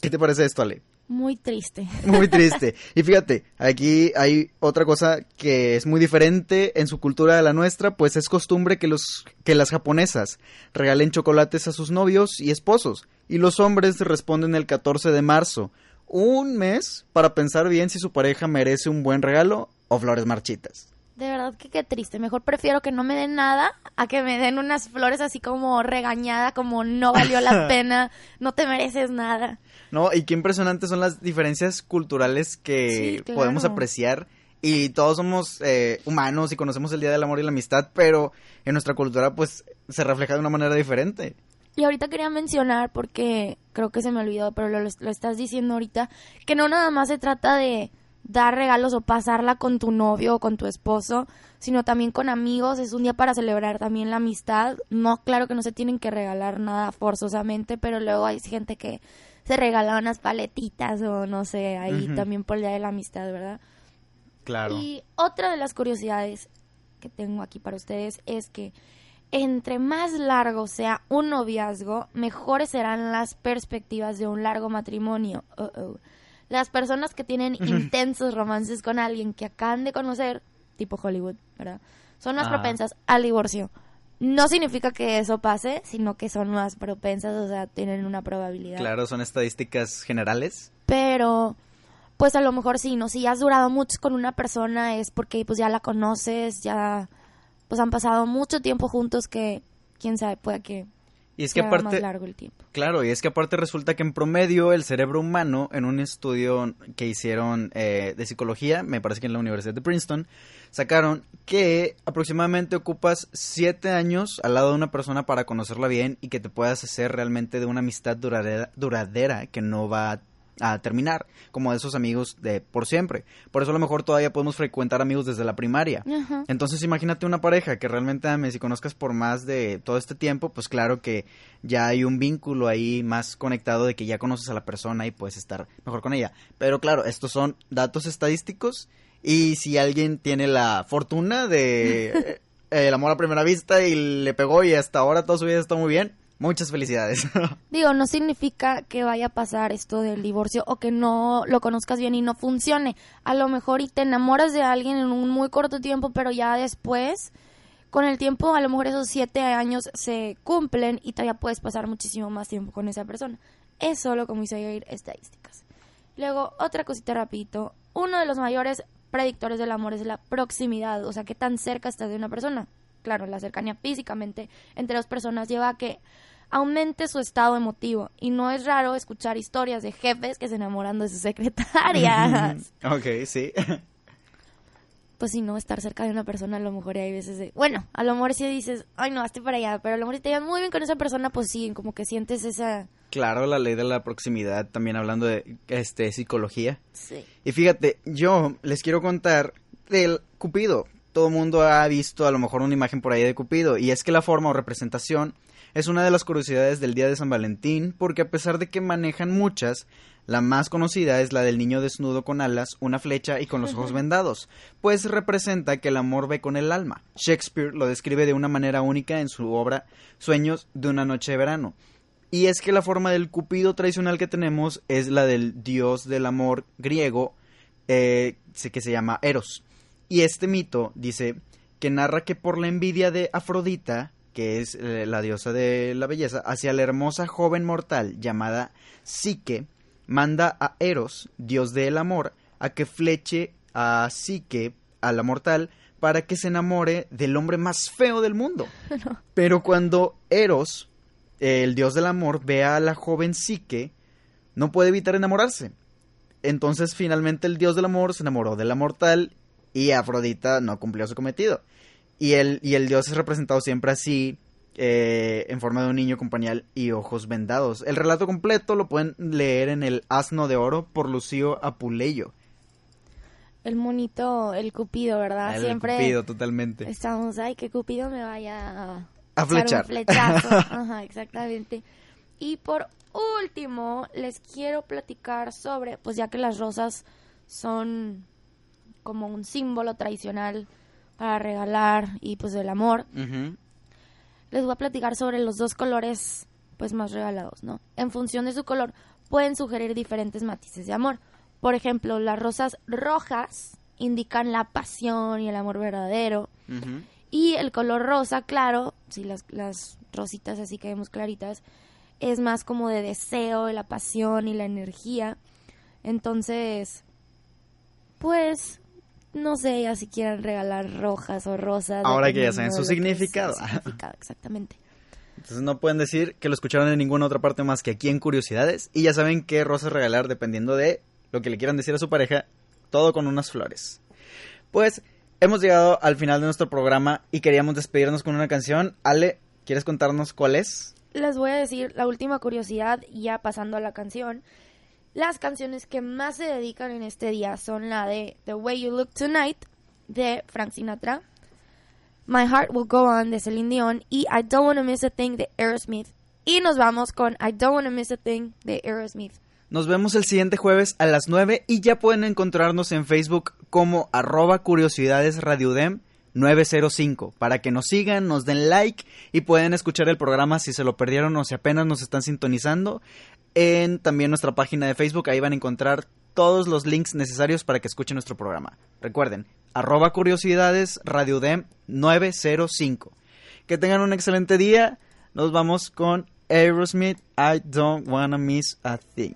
¿Qué 0.01 0.09
te 0.09 0.19
parece 0.19 0.43
esto, 0.43 0.63
Ale? 0.63 0.81
Muy 1.07 1.37
triste. 1.37 1.87
Muy 2.05 2.27
triste. 2.27 2.75
Y 2.93 3.03
fíjate, 3.03 3.45
aquí 3.57 4.11
hay 4.15 4.51
otra 4.59 4.83
cosa 4.83 5.19
que 5.37 5.77
es 5.77 5.85
muy 5.85 6.01
diferente 6.01 6.79
en 6.79 6.87
su 6.87 6.99
cultura 6.99 7.35
de 7.35 7.41
la 7.41 7.53
nuestra, 7.53 7.95
pues 7.95 8.17
es 8.17 8.27
costumbre 8.27 8.77
que 8.77 8.87
los 8.87 9.25
que 9.45 9.55
las 9.55 9.69
japonesas 9.69 10.39
regalen 10.73 11.11
chocolates 11.11 11.67
a 11.67 11.71
sus 11.71 11.91
novios 11.91 12.41
y 12.41 12.51
esposos 12.51 13.07
y 13.29 13.37
los 13.37 13.59
hombres 13.59 13.99
responden 13.99 14.55
el 14.55 14.65
14 14.65 15.11
de 15.11 15.21
marzo, 15.21 15.71
un 16.07 16.57
mes 16.57 17.05
para 17.13 17.35
pensar 17.35 17.69
bien 17.69 17.89
si 17.89 17.99
su 17.99 18.11
pareja 18.11 18.47
merece 18.47 18.89
un 18.89 19.03
buen 19.03 19.21
regalo 19.21 19.69
o 19.87 19.99
flores 19.99 20.25
marchitas. 20.25 20.93
De 21.15 21.27
verdad 21.27 21.55
que 21.55 21.69
qué 21.69 21.83
triste. 21.83 22.19
Mejor 22.19 22.43
prefiero 22.43 22.81
que 22.81 22.91
no 22.91 23.03
me 23.03 23.15
den 23.15 23.33
nada 23.33 23.73
a 23.95 24.05
que 24.05 24.21
me 24.21 24.37
den 24.37 24.59
unas 24.59 24.89
flores 24.89 25.19
así 25.19 25.39
como 25.39 25.81
regañada, 25.81 26.51
como 26.51 26.83
no 26.83 27.11
valió 27.11 27.41
la 27.41 27.67
pena, 27.67 28.11
no 28.39 28.51
te 28.51 28.67
mereces 28.67 29.09
nada. 29.09 29.57
No, 29.91 30.13
y 30.13 30.23
qué 30.23 30.33
impresionantes 30.33 30.89
son 30.89 30.99
las 30.99 31.21
diferencias 31.21 31.81
culturales 31.81 32.57
que 32.57 33.15
Sí, 33.17 33.23
claro. 33.23 33.39
podemos 33.39 33.65
apreciar. 33.65 34.27
Y 34.61 34.89
todos 34.89 35.17
somos 35.17 35.61
eh, 35.61 36.01
humanos 36.05 36.51
y 36.51 36.55
conocemos 36.55 36.91
el 36.91 36.99
Día 36.99 37.11
del 37.11 37.21
Amor 37.23 37.39
y 37.39 37.43
la 37.43 37.49
Amistad, 37.49 37.89
pero 37.93 38.31
en 38.65 38.73
nuestra 38.73 38.95
cultura 38.95 39.35
pues 39.35 39.63
se 39.87 40.03
refleja 40.03 40.33
de 40.33 40.39
una 40.39 40.49
manera 40.49 40.73
diferente. 40.75 41.35
Y 41.75 41.83
ahorita 41.83 42.07
quería 42.07 42.29
mencionar, 42.31 42.91
porque 42.91 43.59
creo 43.71 43.91
que 43.91 44.01
se 44.01 44.11
me 44.11 44.19
olvidó, 44.21 44.51
pero 44.53 44.67
lo, 44.67 44.79
lo 44.79 45.09
estás 45.11 45.37
diciendo 45.37 45.75
ahorita, 45.75 46.09
que 46.47 46.55
no 46.55 46.67
nada 46.67 46.89
más 46.89 47.07
se 47.09 47.19
trata 47.19 47.55
de 47.55 47.91
dar 48.23 48.55
regalos 48.55 48.93
o 48.95 49.01
pasarla 49.01 49.55
con 49.57 49.77
tu 49.77 49.91
novio 49.91 50.35
o 50.35 50.39
con 50.39 50.57
tu 50.57 50.65
esposo, 50.65 51.27
sino 51.59 51.83
también 51.83 52.11
con 52.11 52.27
amigos. 52.27 52.79
Es 52.79 52.93
un 52.93 53.03
día 53.03 53.13
para 53.13 53.35
celebrar 53.35 53.77
también 53.77 54.09
la 54.09 54.15
amistad. 54.17 54.77
No, 54.89 55.17
claro 55.23 55.47
que 55.47 55.53
no 55.53 55.61
se 55.61 55.71
tienen 55.71 55.99
que 55.99 56.09
regalar 56.09 56.59
nada 56.59 56.91
forzosamente, 56.91 57.77
pero 57.77 57.99
luego 57.99 58.25
hay 58.25 58.39
gente 58.39 58.75
que 58.75 59.01
se 59.47 59.55
regala 59.57 59.97
unas 59.97 60.19
paletitas 60.19 61.01
o 61.01 61.25
no 61.25 61.45
sé, 61.45 61.77
ahí 61.77 62.09
también 62.15 62.43
por 62.43 62.57
el 62.57 62.63
día 62.63 62.71
de 62.71 62.79
la 62.79 62.89
amistad, 62.89 63.31
¿verdad? 63.31 63.61
Claro. 64.43 64.77
Y 64.77 65.03
otra 65.15 65.49
de 65.49 65.57
las 65.57 65.73
curiosidades 65.73 66.49
que 66.99 67.09
tengo 67.09 67.41
aquí 67.41 67.57
para 67.59 67.77
ustedes 67.77 68.21
es 68.25 68.49
que 68.49 68.73
entre 69.31 69.79
más 69.79 70.11
largo 70.13 70.67
sea 70.67 71.01
un 71.09 71.29
noviazgo, 71.29 72.07
mejores 72.13 72.69
serán 72.69 73.11
las 73.11 73.35
perspectivas 73.35 74.19
de 74.19 74.27
un 74.27 74.43
largo 74.43 74.69
matrimonio. 74.69 75.43
Uh-oh. 75.57 75.97
Las 76.49 76.69
personas 76.69 77.13
que 77.13 77.23
tienen 77.25 77.55
intensos 77.55 78.33
romances 78.33 78.81
con 78.81 78.99
alguien 78.99 79.33
que 79.33 79.45
acaban 79.45 79.83
de 79.83 79.91
conocer, 79.91 80.43
tipo 80.77 80.97
Hollywood, 81.01 81.35
¿verdad? 81.57 81.81
Son 82.19 82.35
más 82.37 82.47
Ah. 82.47 82.51
propensas 82.51 82.95
al 83.05 83.23
divorcio. 83.23 83.69
No 84.19 84.47
significa 84.47 84.91
que 84.91 85.19
eso 85.19 85.37
pase, 85.39 85.81
sino 85.85 86.15
que 86.17 86.29
son 86.29 86.49
más 86.49 86.75
propensas, 86.75 87.35
o 87.35 87.47
sea, 87.47 87.67
tienen 87.67 88.05
una 88.05 88.23
probabilidad. 88.23 88.79
Claro, 88.79 89.05
son 89.05 89.21
estadísticas 89.21 90.01
generales. 90.01 90.71
Pero, 90.87 91.55
pues 92.17 92.35
a 92.35 92.41
lo 92.41 92.51
mejor 92.51 92.79
sí, 92.79 92.95
¿no? 92.95 93.09
Si 93.09 93.27
has 93.27 93.39
durado 93.39 93.69
mucho 93.69 93.97
con 94.01 94.13
una 94.13 94.31
persona 94.31 94.95
es 94.97 95.11
porque 95.11 95.45
pues 95.45 95.59
ya 95.59 95.69
la 95.69 95.79
conoces, 95.79 96.63
ya 96.63 97.09
pues 97.67 97.79
han 97.79 97.91
pasado 97.91 98.25
mucho 98.25 98.59
tiempo 98.61 98.87
juntos 98.87 99.27
que 99.27 99.61
quién 99.99 100.17
sabe, 100.17 100.37
puede 100.37 100.61
que 100.61 100.87
y 101.37 101.43
es 101.43 101.53
que 101.53 101.61
aparte, 101.61 101.85
más 101.85 102.01
largo 102.01 102.25
el 102.25 102.33
tiempo. 102.33 102.65
Claro, 102.71 103.03
y 103.03 103.09
es 103.09 103.21
que 103.21 103.27
aparte 103.27 103.57
resulta 103.57 103.95
que 103.95 104.01
en 104.01 104.11
promedio 104.11 104.73
el 104.73 104.83
cerebro 104.83 105.19
humano, 105.19 105.69
en 105.71 105.85
un 105.85 105.99
estudio 105.99 106.73
que 106.95 107.05
hicieron 107.05 107.71
eh, 107.75 108.15
de 108.17 108.25
psicología, 108.25 108.81
me 108.81 109.01
parece 109.01 109.21
que 109.21 109.27
en 109.27 109.33
la 109.33 109.39
Universidad 109.39 109.75
de 109.75 109.81
Princeton, 109.81 110.27
sacaron 110.71 111.23
que 111.45 111.95
aproximadamente 112.05 112.75
ocupas 112.75 113.29
siete 113.33 113.91
años 113.91 114.41
al 114.43 114.55
lado 114.55 114.69
de 114.69 114.75
una 114.75 114.91
persona 114.91 115.27
para 115.27 115.45
conocerla 115.45 115.87
bien 115.87 116.17
y 116.21 116.29
que 116.29 116.39
te 116.39 116.49
puedas 116.49 116.83
hacer 116.83 117.11
realmente 117.11 117.59
de 117.59 117.67
una 117.67 117.79
amistad 117.79 118.17
duradera, 118.17 118.71
duradera 118.75 119.45
que 119.45 119.61
no 119.61 119.87
va 119.87 120.13
a 120.13 120.21
a 120.59 120.79
terminar, 120.79 121.25
como 121.51 121.71
de 121.71 121.77
esos 121.77 121.95
amigos 121.95 122.37
de 122.41 122.61
por 122.61 122.85
siempre. 122.85 123.23
Por 123.51 123.61
eso 123.61 123.71
a 123.71 123.73
lo 123.73 123.79
mejor 123.79 124.03
todavía 124.03 124.33
podemos 124.33 124.55
frecuentar 124.55 125.01
amigos 125.01 125.25
desde 125.25 125.43
la 125.43 125.55
primaria. 125.55 126.03
Entonces 126.47 126.83
imagínate 126.83 127.25
una 127.25 127.41
pareja 127.41 127.77
que 127.77 127.87
realmente 127.87 128.27
ames 128.27 128.55
y 128.55 128.59
conozcas 128.59 128.93
por 128.93 129.13
más 129.13 129.45
de 129.45 129.79
todo 129.83 129.97
este 129.97 130.15
tiempo, 130.15 130.49
pues 130.49 130.67
claro 130.67 131.01
que 131.01 131.25
ya 131.63 131.87
hay 131.87 132.03
un 132.03 132.19
vínculo 132.19 132.67
ahí 132.67 133.03
más 133.03 133.35
conectado 133.35 133.85
de 133.85 133.95
que 133.95 134.05
ya 134.05 134.17
conoces 134.17 134.49
a 134.49 134.53
la 134.53 134.65
persona 134.65 135.07
y 135.07 135.11
puedes 135.11 135.37
estar 135.37 135.67
mejor 135.85 136.01
con 136.01 136.13
ella. 136.13 136.31
Pero 136.57 136.79
claro, 136.79 137.05
estos 137.05 137.31
son 137.31 137.55
datos 137.69 138.05
estadísticos 138.05 138.89
y 139.23 139.55
si 139.55 139.77
alguien 139.77 140.17
tiene 140.17 140.47
la 140.47 140.85
fortuna 140.87 141.47
de 141.47 142.09
eh, 142.71 142.87
el 142.87 142.93
amor 142.93 143.11
a 143.11 143.17
primera 143.17 143.43
vista 143.43 143.81
y 143.81 144.23
le 144.23 144.33
pegó 144.33 144.63
y 144.63 144.73
hasta 144.73 144.99
ahora 144.99 145.25
toda 145.25 145.39
su 145.39 145.45
vida 145.45 145.59
está 145.59 145.75
muy 145.75 145.89
bien, 145.89 146.13
Muchas 146.39 146.69
felicidades. 146.69 147.27
Digo, 147.71 147.93
no 147.93 148.05
significa 148.05 148.83
que 148.83 149.03
vaya 149.03 149.27
a 149.27 149.29
pasar 149.29 149.71
esto 149.71 150.01
del 150.01 150.21
divorcio 150.21 150.63
o 150.67 150.75
que 150.75 150.91
no 150.91 151.43
lo 151.47 151.61
conozcas 151.61 151.99
bien 151.99 152.13
y 152.13 152.21
no 152.21 152.35
funcione. 152.35 152.95
A 153.23 153.33
lo 153.33 153.47
mejor 153.47 153.81
y 153.81 153.87
te 153.87 154.03
enamoras 154.03 154.53
de 154.53 154.61
alguien 154.61 154.97
en 154.97 155.11
un 155.11 155.29
muy 155.29 155.49
corto 155.49 155.79
tiempo, 155.79 156.11
pero 156.11 156.29
ya 156.29 156.55
después, 156.55 157.31
con 157.89 158.05
el 158.05 158.19
tiempo, 158.19 158.53
a 158.53 158.61
lo 158.61 158.69
mejor 158.69 158.87
esos 158.87 159.07
siete 159.07 159.41
años 159.41 159.89
se 159.95 160.37
cumplen 160.43 160.99
y 161.01 161.13
todavía 161.13 161.33
puedes 161.33 161.59
pasar 161.59 161.87
muchísimo 161.87 162.29
más 162.29 162.47
tiempo 162.47 162.71
con 162.71 162.87
esa 162.87 163.03
persona. 163.03 163.39
Es 163.79 163.99
solo 163.99 164.27
como 164.27 164.43
hice 164.43 164.59
ir 164.59 164.85
estadísticas. 164.89 165.63
Luego, 166.17 166.53
otra 166.59 166.83
cosita 166.83 167.15
rapidito. 167.15 167.73
Uno 167.93 168.19
de 168.19 168.27
los 168.27 168.37
mayores 168.37 168.83
predictores 169.09 169.57
del 169.57 169.71
amor 169.71 169.93
es 169.93 170.05
la 170.05 170.17
proximidad, 170.17 171.03
o 171.05 171.13
sea, 171.13 171.23
qué 171.23 171.33
tan 171.33 171.57
cerca 171.57 171.89
estás 171.89 172.09
de 172.09 172.15
una 172.15 172.29
persona 172.29 172.67
claro, 173.07 173.25
la 173.25 173.39
cercanía 173.39 173.73
físicamente 173.75 174.49
entre 174.75 174.97
dos 174.97 175.07
personas 175.07 175.47
lleva 175.47 175.69
a 175.69 175.77
que 175.77 175.99
aumente 176.49 177.07
su 177.07 177.19
estado 177.19 177.55
emotivo. 177.55 178.11
Y 178.19 178.31
no 178.31 178.51
es 178.51 178.65
raro 178.65 178.95
escuchar 178.95 179.37
historias 179.37 179.81
de 179.81 179.93
jefes 179.93 180.37
que 180.37 180.49
se 180.49 180.55
enamoran 180.55 180.99
de 180.99 181.07
sus 181.07 181.19
secretarias. 181.19 182.73
ok, 182.83 183.25
sí. 183.25 183.53
Pues 185.17 185.31
si 185.31 185.41
no, 185.41 185.55
estar 185.55 185.79
cerca 185.79 186.03
de 186.03 186.11
una 186.11 186.25
persona 186.25 186.57
a 186.57 186.59
lo 186.59 186.73
mejor 186.73 186.97
hay 186.97 187.13
veces 187.13 187.37
de... 187.37 187.53
Bueno, 187.55 187.87
a 187.93 188.03
lo 188.03 188.13
mejor 188.13 188.33
si 188.33 188.45
dices, 188.45 188.85
ay 188.97 189.09
no, 189.09 189.23
estoy 189.23 189.41
para 189.41 189.55
allá, 189.55 189.79
pero 189.79 189.95
a 189.95 189.97
lo 189.97 190.05
mejor 190.05 190.15
si 190.15 190.21
te 190.21 190.29
llevas 190.29 190.47
muy 190.47 190.59
bien 190.59 190.69
con 190.69 190.83
esa 190.83 190.97
persona, 190.97 191.29
pues 191.29 191.47
sí, 191.47 191.71
como 191.73 191.93
que 191.93 192.03
sientes 192.03 192.43
esa... 192.43 192.89
Claro, 193.09 193.45
la 193.45 193.57
ley 193.57 193.75
de 193.75 193.85
la 193.85 194.03
proximidad, 194.03 194.67
también 194.67 194.97
hablando 194.97 195.25
de 195.25 195.55
este 195.69 196.11
psicología. 196.11 196.81
Sí. 196.91 197.23
Y 197.45 197.53
fíjate, 197.53 197.99
yo 198.03 198.57
les 198.63 198.83
quiero 198.83 199.01
contar 199.01 199.53
del 199.87 200.19
Cupido 200.37 200.87
todo 201.17 201.29
el 201.29 201.33
mundo 201.33 201.63
ha 201.63 201.87
visto 201.87 202.27
a 202.27 202.31
lo 202.31 202.37
mejor 202.37 202.61
una 202.61 202.75
imagen 202.75 203.01
por 203.01 203.11
ahí 203.11 203.23
de 203.23 203.33
Cupido, 203.33 203.79
y 203.79 203.89
es 203.89 204.03
que 204.03 204.11
la 204.11 204.21
forma 204.21 204.49
o 204.49 204.53
representación 204.53 205.33
es 205.73 205.87
una 205.87 206.03
de 206.03 206.11
las 206.11 206.23
curiosidades 206.23 206.79
del 206.79 206.93
día 206.93 207.07
de 207.07 207.15
San 207.15 207.27
Valentín, 207.27 207.95
porque 207.97 208.21
a 208.21 208.29
pesar 208.29 208.59
de 208.59 208.69
que 208.69 208.81
manejan 208.81 209.31
muchas, 209.31 209.87
la 210.27 210.41
más 210.41 210.69
conocida 210.69 211.19
es 211.19 211.33
la 211.33 211.41
del 211.41 211.57
niño 211.57 211.81
desnudo 211.81 212.23
con 212.23 212.39
alas, 212.39 212.77
una 212.81 212.99
flecha 212.99 213.41
y 213.41 213.47
con 213.47 213.61
los 213.61 213.73
ojos 213.73 213.93
vendados, 213.93 214.47
pues 214.79 215.05
representa 215.05 215.77
que 215.77 215.87
el 215.87 215.97
amor 215.97 216.27
ve 216.27 216.39
con 216.39 216.55
el 216.55 216.71
alma. 216.71 217.01
Shakespeare 217.15 217.73
lo 217.73 217.87
describe 217.87 218.27
de 218.27 218.33
una 218.33 218.47
manera 218.47 218.83
única 218.83 219.19
en 219.19 219.27
su 219.27 219.53
obra 219.53 219.87
Sueños 220.19 220.67
de 220.75 220.89
una 220.89 221.03
noche 221.03 221.31
de 221.31 221.39
verano. 221.39 221.73
Y 222.29 222.45
es 222.45 222.61
que 222.61 222.71
la 222.71 222.83
forma 222.83 223.11
del 223.11 223.31
cupido 223.31 223.73
tradicional 223.73 224.19
que 224.19 224.27
tenemos 224.27 224.83
es 224.87 225.07
la 225.07 225.25
del 225.25 225.63
dios 225.63 226.07
del 226.07 226.27
amor 226.27 226.63
griego, 226.77 227.33
eh, 227.87 228.35
que 228.71 228.81
se 228.81 228.91
llama 228.91 229.17
Eros. 229.23 229.63
Y 230.09 230.21
este 230.21 230.47
mito 230.47 230.91
dice 230.95 231.35
que 231.79 231.89
narra 231.89 232.23
que 232.23 232.35
por 232.35 232.57
la 232.57 232.67
envidia 232.67 233.11
de 233.11 233.29
Afrodita, 233.33 234.11
que 234.33 234.61
es 234.61 234.75
eh, 234.75 235.05
la 235.05 235.21
diosa 235.21 235.53
de 235.53 235.93
la 235.95 236.07
belleza, 236.07 236.39
hacia 236.39 236.73
la 236.73 236.83
hermosa 236.83 237.27
joven 237.27 237.65
mortal 237.65 238.19
llamada 238.19 238.71
Psique, 239.03 239.65
manda 240.05 240.55
a 240.59 240.75
Eros, 240.79 241.29
dios 241.37 241.73
del 241.73 241.97
amor, 241.97 242.33
a 242.59 242.69
que 242.69 242.85
fleche 242.85 243.53
a 243.73 244.07
Psique, 244.09 244.73
a 245.01 245.11
la 245.11 245.23
mortal, 245.23 245.69
para 245.99 246.23
que 246.23 246.37
se 246.37 246.47
enamore 246.47 247.07
del 247.09 247.35
hombre 247.35 247.57
más 247.57 247.89
feo 247.89 248.21
del 248.21 248.33
mundo. 248.33 248.67
Pero 249.33 249.63
cuando 249.63 250.15
Eros, 250.29 250.89
el 251.39 251.75
dios 251.75 251.93
del 251.93 252.05
amor, 252.05 252.43
ve 252.43 252.63
a 252.63 252.79
la 252.79 252.95
joven 252.95 253.33
Psique, 253.33 253.91
no 254.55 254.71
puede 254.71 254.89
evitar 254.89 255.15
enamorarse. 255.15 255.71
Entonces 256.43 256.95
finalmente 256.95 257.47
el 257.47 257.57
dios 257.57 257.75
del 257.75 257.85
amor 257.85 258.13
se 258.13 258.23
enamoró 258.23 258.55
de 258.55 258.65
la 258.65 258.75
mortal 258.75 259.33
y 259.73 259.91
Afrodita 259.91 260.61
no 260.61 260.79
cumplió 260.79 261.07
su 261.07 261.15
cometido. 261.15 261.61
Y 262.19 262.33
el, 262.33 262.59
y 262.63 262.75
el 262.75 262.87
dios 262.87 263.07
es 263.07 263.15
representado 263.15 263.61
siempre 263.61 263.91
así, 263.91 264.37
eh, 264.75 265.45
en 265.49 265.59
forma 265.59 265.83
de 265.83 265.89
un 265.89 265.95
niño 265.95 266.17
con 266.17 266.29
pañal 266.29 266.65
y 266.75 266.91
ojos 266.91 267.27
vendados. 267.27 267.83
El 267.87 267.95
relato 267.95 268.25
completo 268.25 268.75
lo 268.75 268.87
pueden 268.87 269.15
leer 269.17 269.69
en 269.69 269.83
El 269.83 270.03
Asno 270.09 270.47
de 270.47 270.55
Oro 270.55 270.87
por 270.91 271.09
Lucio 271.09 271.63
Apuleyo. 271.63 272.33
El 273.63 273.75
monito, 273.75 274.53
el 274.53 274.71
cupido, 274.71 275.19
¿verdad? 275.19 275.55
El 275.55 275.65
Siempre 275.65 275.97
cupido, 275.97 276.23
totalmente. 276.23 276.89
Estamos, 276.89 277.37
ay, 277.37 277.55
que 277.55 277.69
cupido 277.69 278.09
me 278.09 278.23
vaya 278.23 278.69
a, 278.95 279.07
a 279.35 279.45
flechar. 279.45 279.81
Un 279.85 279.87
flechazo. 279.87 280.47
Ajá, 280.51 281.03
exactamente. 281.03 281.83
Y 282.39 282.57
por 282.57 282.87
último, 283.41 284.07
les 284.13 284.39
quiero 284.39 284.83
platicar 284.83 285.51
sobre, 285.51 285.97
pues 285.97 286.15
ya 286.15 286.27
que 286.29 286.37
las 286.37 286.59
rosas 286.59 287.03
son 287.47 288.25
como 289.07 289.27
un 289.27 289.45
símbolo 289.45 289.93
tradicional 289.93 290.67
para 291.15 291.39
regalar 291.39 292.09
y 292.19 292.35
pues 292.35 292.53
el 292.55 292.67
amor. 292.67 293.05
Les 294.51 294.63
voy 294.65 294.73
a 294.73 294.75
platicar 294.75 295.15
sobre 295.15 295.39
los 295.39 295.55
dos 295.55 295.75
colores 295.75 296.45
pues 296.75 296.91
más 296.91 297.13
regalados, 297.13 297.63
¿no? 297.63 297.79
En 297.95 298.11
función 298.11 298.43
de 298.43 298.51
su 298.51 298.65
color 298.65 298.93
pueden 299.29 299.55
sugerir 299.55 299.93
diferentes 299.93 300.43
matices 300.43 300.87
de 300.87 300.91
amor. 300.91 301.19
Por 301.61 301.73
ejemplo, 301.73 302.19
las 302.19 302.37
rosas 302.37 302.77
rojas 302.85 303.77
indican 303.97 304.51
la 304.51 304.65
pasión 304.65 305.39
y 305.39 305.47
el 305.47 305.55
amor 305.55 305.79
verdadero. 305.79 306.49
Y 307.31 307.53
el 307.53 307.71
color 307.71 308.05
rosa, 308.05 308.41
claro, 308.41 308.93
si 309.07 309.23
las, 309.23 309.45
las 309.47 309.99
rositas 310.11 310.59
así 310.59 310.77
que 310.77 310.89
vemos 310.89 311.09
claritas, 311.09 311.63
es 312.19 312.41
más 312.41 312.65
como 312.65 312.89
de 312.89 313.01
deseo, 313.01 313.67
de 313.67 313.73
la 313.73 313.83
pasión 313.83 314.49
y 314.49 314.53
la 314.53 314.65
energía. 314.65 315.37
Entonces, 316.03 317.05
pues 318.19 318.81
no 319.37 319.55
sé 319.55 319.83
ya 319.83 319.95
si 319.95 320.07
quieren 320.07 320.43
regalar 320.43 320.99
rojas 320.99 321.47
o 321.47 321.57
rosas. 321.57 322.03
Ahora 322.05 322.33
que 322.33 322.41
ya 322.41 322.51
saben 322.51 322.73
su 322.73 322.83
significado. 322.83 323.53
exactamente. 324.19 324.75
Entonces 325.37 325.61
no 325.61 325.79
pueden 325.79 325.97
decir 325.97 326.35
que 326.39 326.49
lo 326.49 326.55
escucharon 326.55 326.89
en 326.89 326.97
ninguna 326.97 327.25
otra 327.25 327.39
parte 327.39 327.63
más 327.63 327.83
que 327.83 327.91
aquí 327.91 328.09
en 328.09 328.19
Curiosidades. 328.19 328.89
Y 328.93 329.03
ya 329.03 329.13
saben 329.13 329.43
qué 329.43 329.63
rosas 329.63 329.93
regalar 329.93 330.27
dependiendo 330.27 330.75
de 330.75 331.01
lo 331.31 331.41
que 331.41 331.49
le 331.49 331.57
quieran 331.57 331.77
decir 331.77 331.93
a 331.95 331.99
su 331.99 332.09
pareja. 332.09 332.45
Todo 332.89 333.13
con 333.13 333.27
unas 333.27 333.51
flores. 333.51 334.01
Pues 334.71 335.01
hemos 335.39 335.61
llegado 335.61 335.99
al 336.01 336.15
final 336.15 336.41
de 336.41 336.47
nuestro 336.47 336.69
programa 336.69 337.21
y 337.31 337.41
queríamos 337.41 337.75
despedirnos 337.75 338.23
con 338.23 338.35
una 338.35 338.47
canción. 338.47 338.95
Ale, 339.03 339.39
¿quieres 339.65 339.83
contarnos 339.83 340.33
cuál 340.33 340.55
es? 340.55 340.95
Les 341.13 341.37
voy 341.37 341.51
a 341.51 341.55
decir 341.55 341.93
la 341.95 342.07
última 342.07 342.39
curiosidad 342.39 342.99
ya 343.13 343.39
pasando 343.39 343.77
a 343.77 343.79
la 343.79 343.91
canción. 343.91 344.43
Las 345.17 345.39
canciones 345.39 345.87
que 345.87 345.99
más 345.99 346.35
se 346.35 346.43
dedican 346.43 346.91
en 346.91 347.01
este 347.01 347.31
día 347.31 347.57
son 347.57 347.89
la 347.89 348.05
de 348.05 348.37
The 348.45 348.53
Way 348.53 348.81
You 348.81 348.91
Look 348.91 349.09
Tonight 349.15 349.57
de 350.07 350.43
Frank 350.45 350.73
Sinatra, 350.73 351.23
My 352.27 352.45
Heart 352.45 352.69
Will 352.71 352.85
Go 352.87 353.05
On 353.05 353.31
de 353.31 353.39
Celine 353.39 353.67
Dion 353.67 354.03
y 354.11 354.27
I 354.29 354.43
Don't 354.47 354.67
Wanna 354.67 354.83
Miss 354.83 355.03
a 355.03 355.09
Thing 355.09 355.35
de 355.35 355.49
Aerosmith. 355.57 356.09
Y 356.45 356.61
nos 356.61 356.77
vamos 356.77 357.13
con 357.13 357.33
I 357.33 357.51
Don't 357.51 357.73
Wanna 357.73 357.89
Miss 357.89 358.11
a 358.11 358.17
Thing 358.17 358.51
de 358.63 358.79
Aerosmith. 358.83 359.33
Nos 359.71 359.87
vemos 359.87 360.13
el 360.13 360.23
siguiente 360.23 360.55
jueves 360.55 360.95
a 360.99 361.07
las 361.07 361.27
9 361.27 361.63
y 361.65 361.81
ya 361.81 361.97
pueden 361.97 362.23
encontrarnos 362.23 362.91
en 362.91 363.07
Facebook 363.07 363.53
como 363.71 364.09
arroba 364.11 364.61
curiosidades 364.61 365.41
905 366.37 367.33
para 367.37 367.59
que 367.59 367.71
nos 367.71 367.85
sigan, 367.85 368.27
nos 368.27 368.45
den 368.45 368.69
like 368.69 369.05
y 369.31 369.41
pueden 369.41 369.73
escuchar 369.73 370.07
el 370.09 370.17
programa 370.17 370.59
si 370.59 370.73
se 370.73 370.83
lo 370.83 370.97
perdieron 370.97 371.35
o 371.35 371.43
si 371.43 371.55
apenas 371.55 371.85
nos 371.85 372.01
están 372.01 372.21
sintonizando 372.21 373.01
en 373.55 373.99
también 373.99 374.31
nuestra 374.31 374.53
página 374.53 374.87
de 374.87 374.95
Facebook. 374.95 375.29
Ahí 375.29 375.39
van 375.39 375.53
a 375.53 375.55
encontrar 375.55 376.05
todos 376.33 376.67
los 376.67 376.85
links 376.85 377.15
necesarios 377.15 377.63
para 377.63 377.79
que 377.79 377.87
escuchen 377.87 378.15
nuestro 378.15 378.37
programa. 378.37 378.77
Recuerden, 379.01 379.47
arroba 379.73 380.13
curiosidades 380.13 380.99
Radio 381.03 381.41
905. 381.87 383.11
Que 383.65 383.77
tengan 383.77 384.01
un 384.01 384.13
excelente 384.13 384.57
día. 384.59 384.99
Nos 385.33 385.51
vamos 385.51 385.89
con 385.89 386.29
Aerosmith, 386.49 387.17
I 387.37 387.61
Don't 387.63 388.07
Wanna 388.07 388.37
Miss 388.37 388.77
a 388.83 388.97
Thing. 388.97 389.35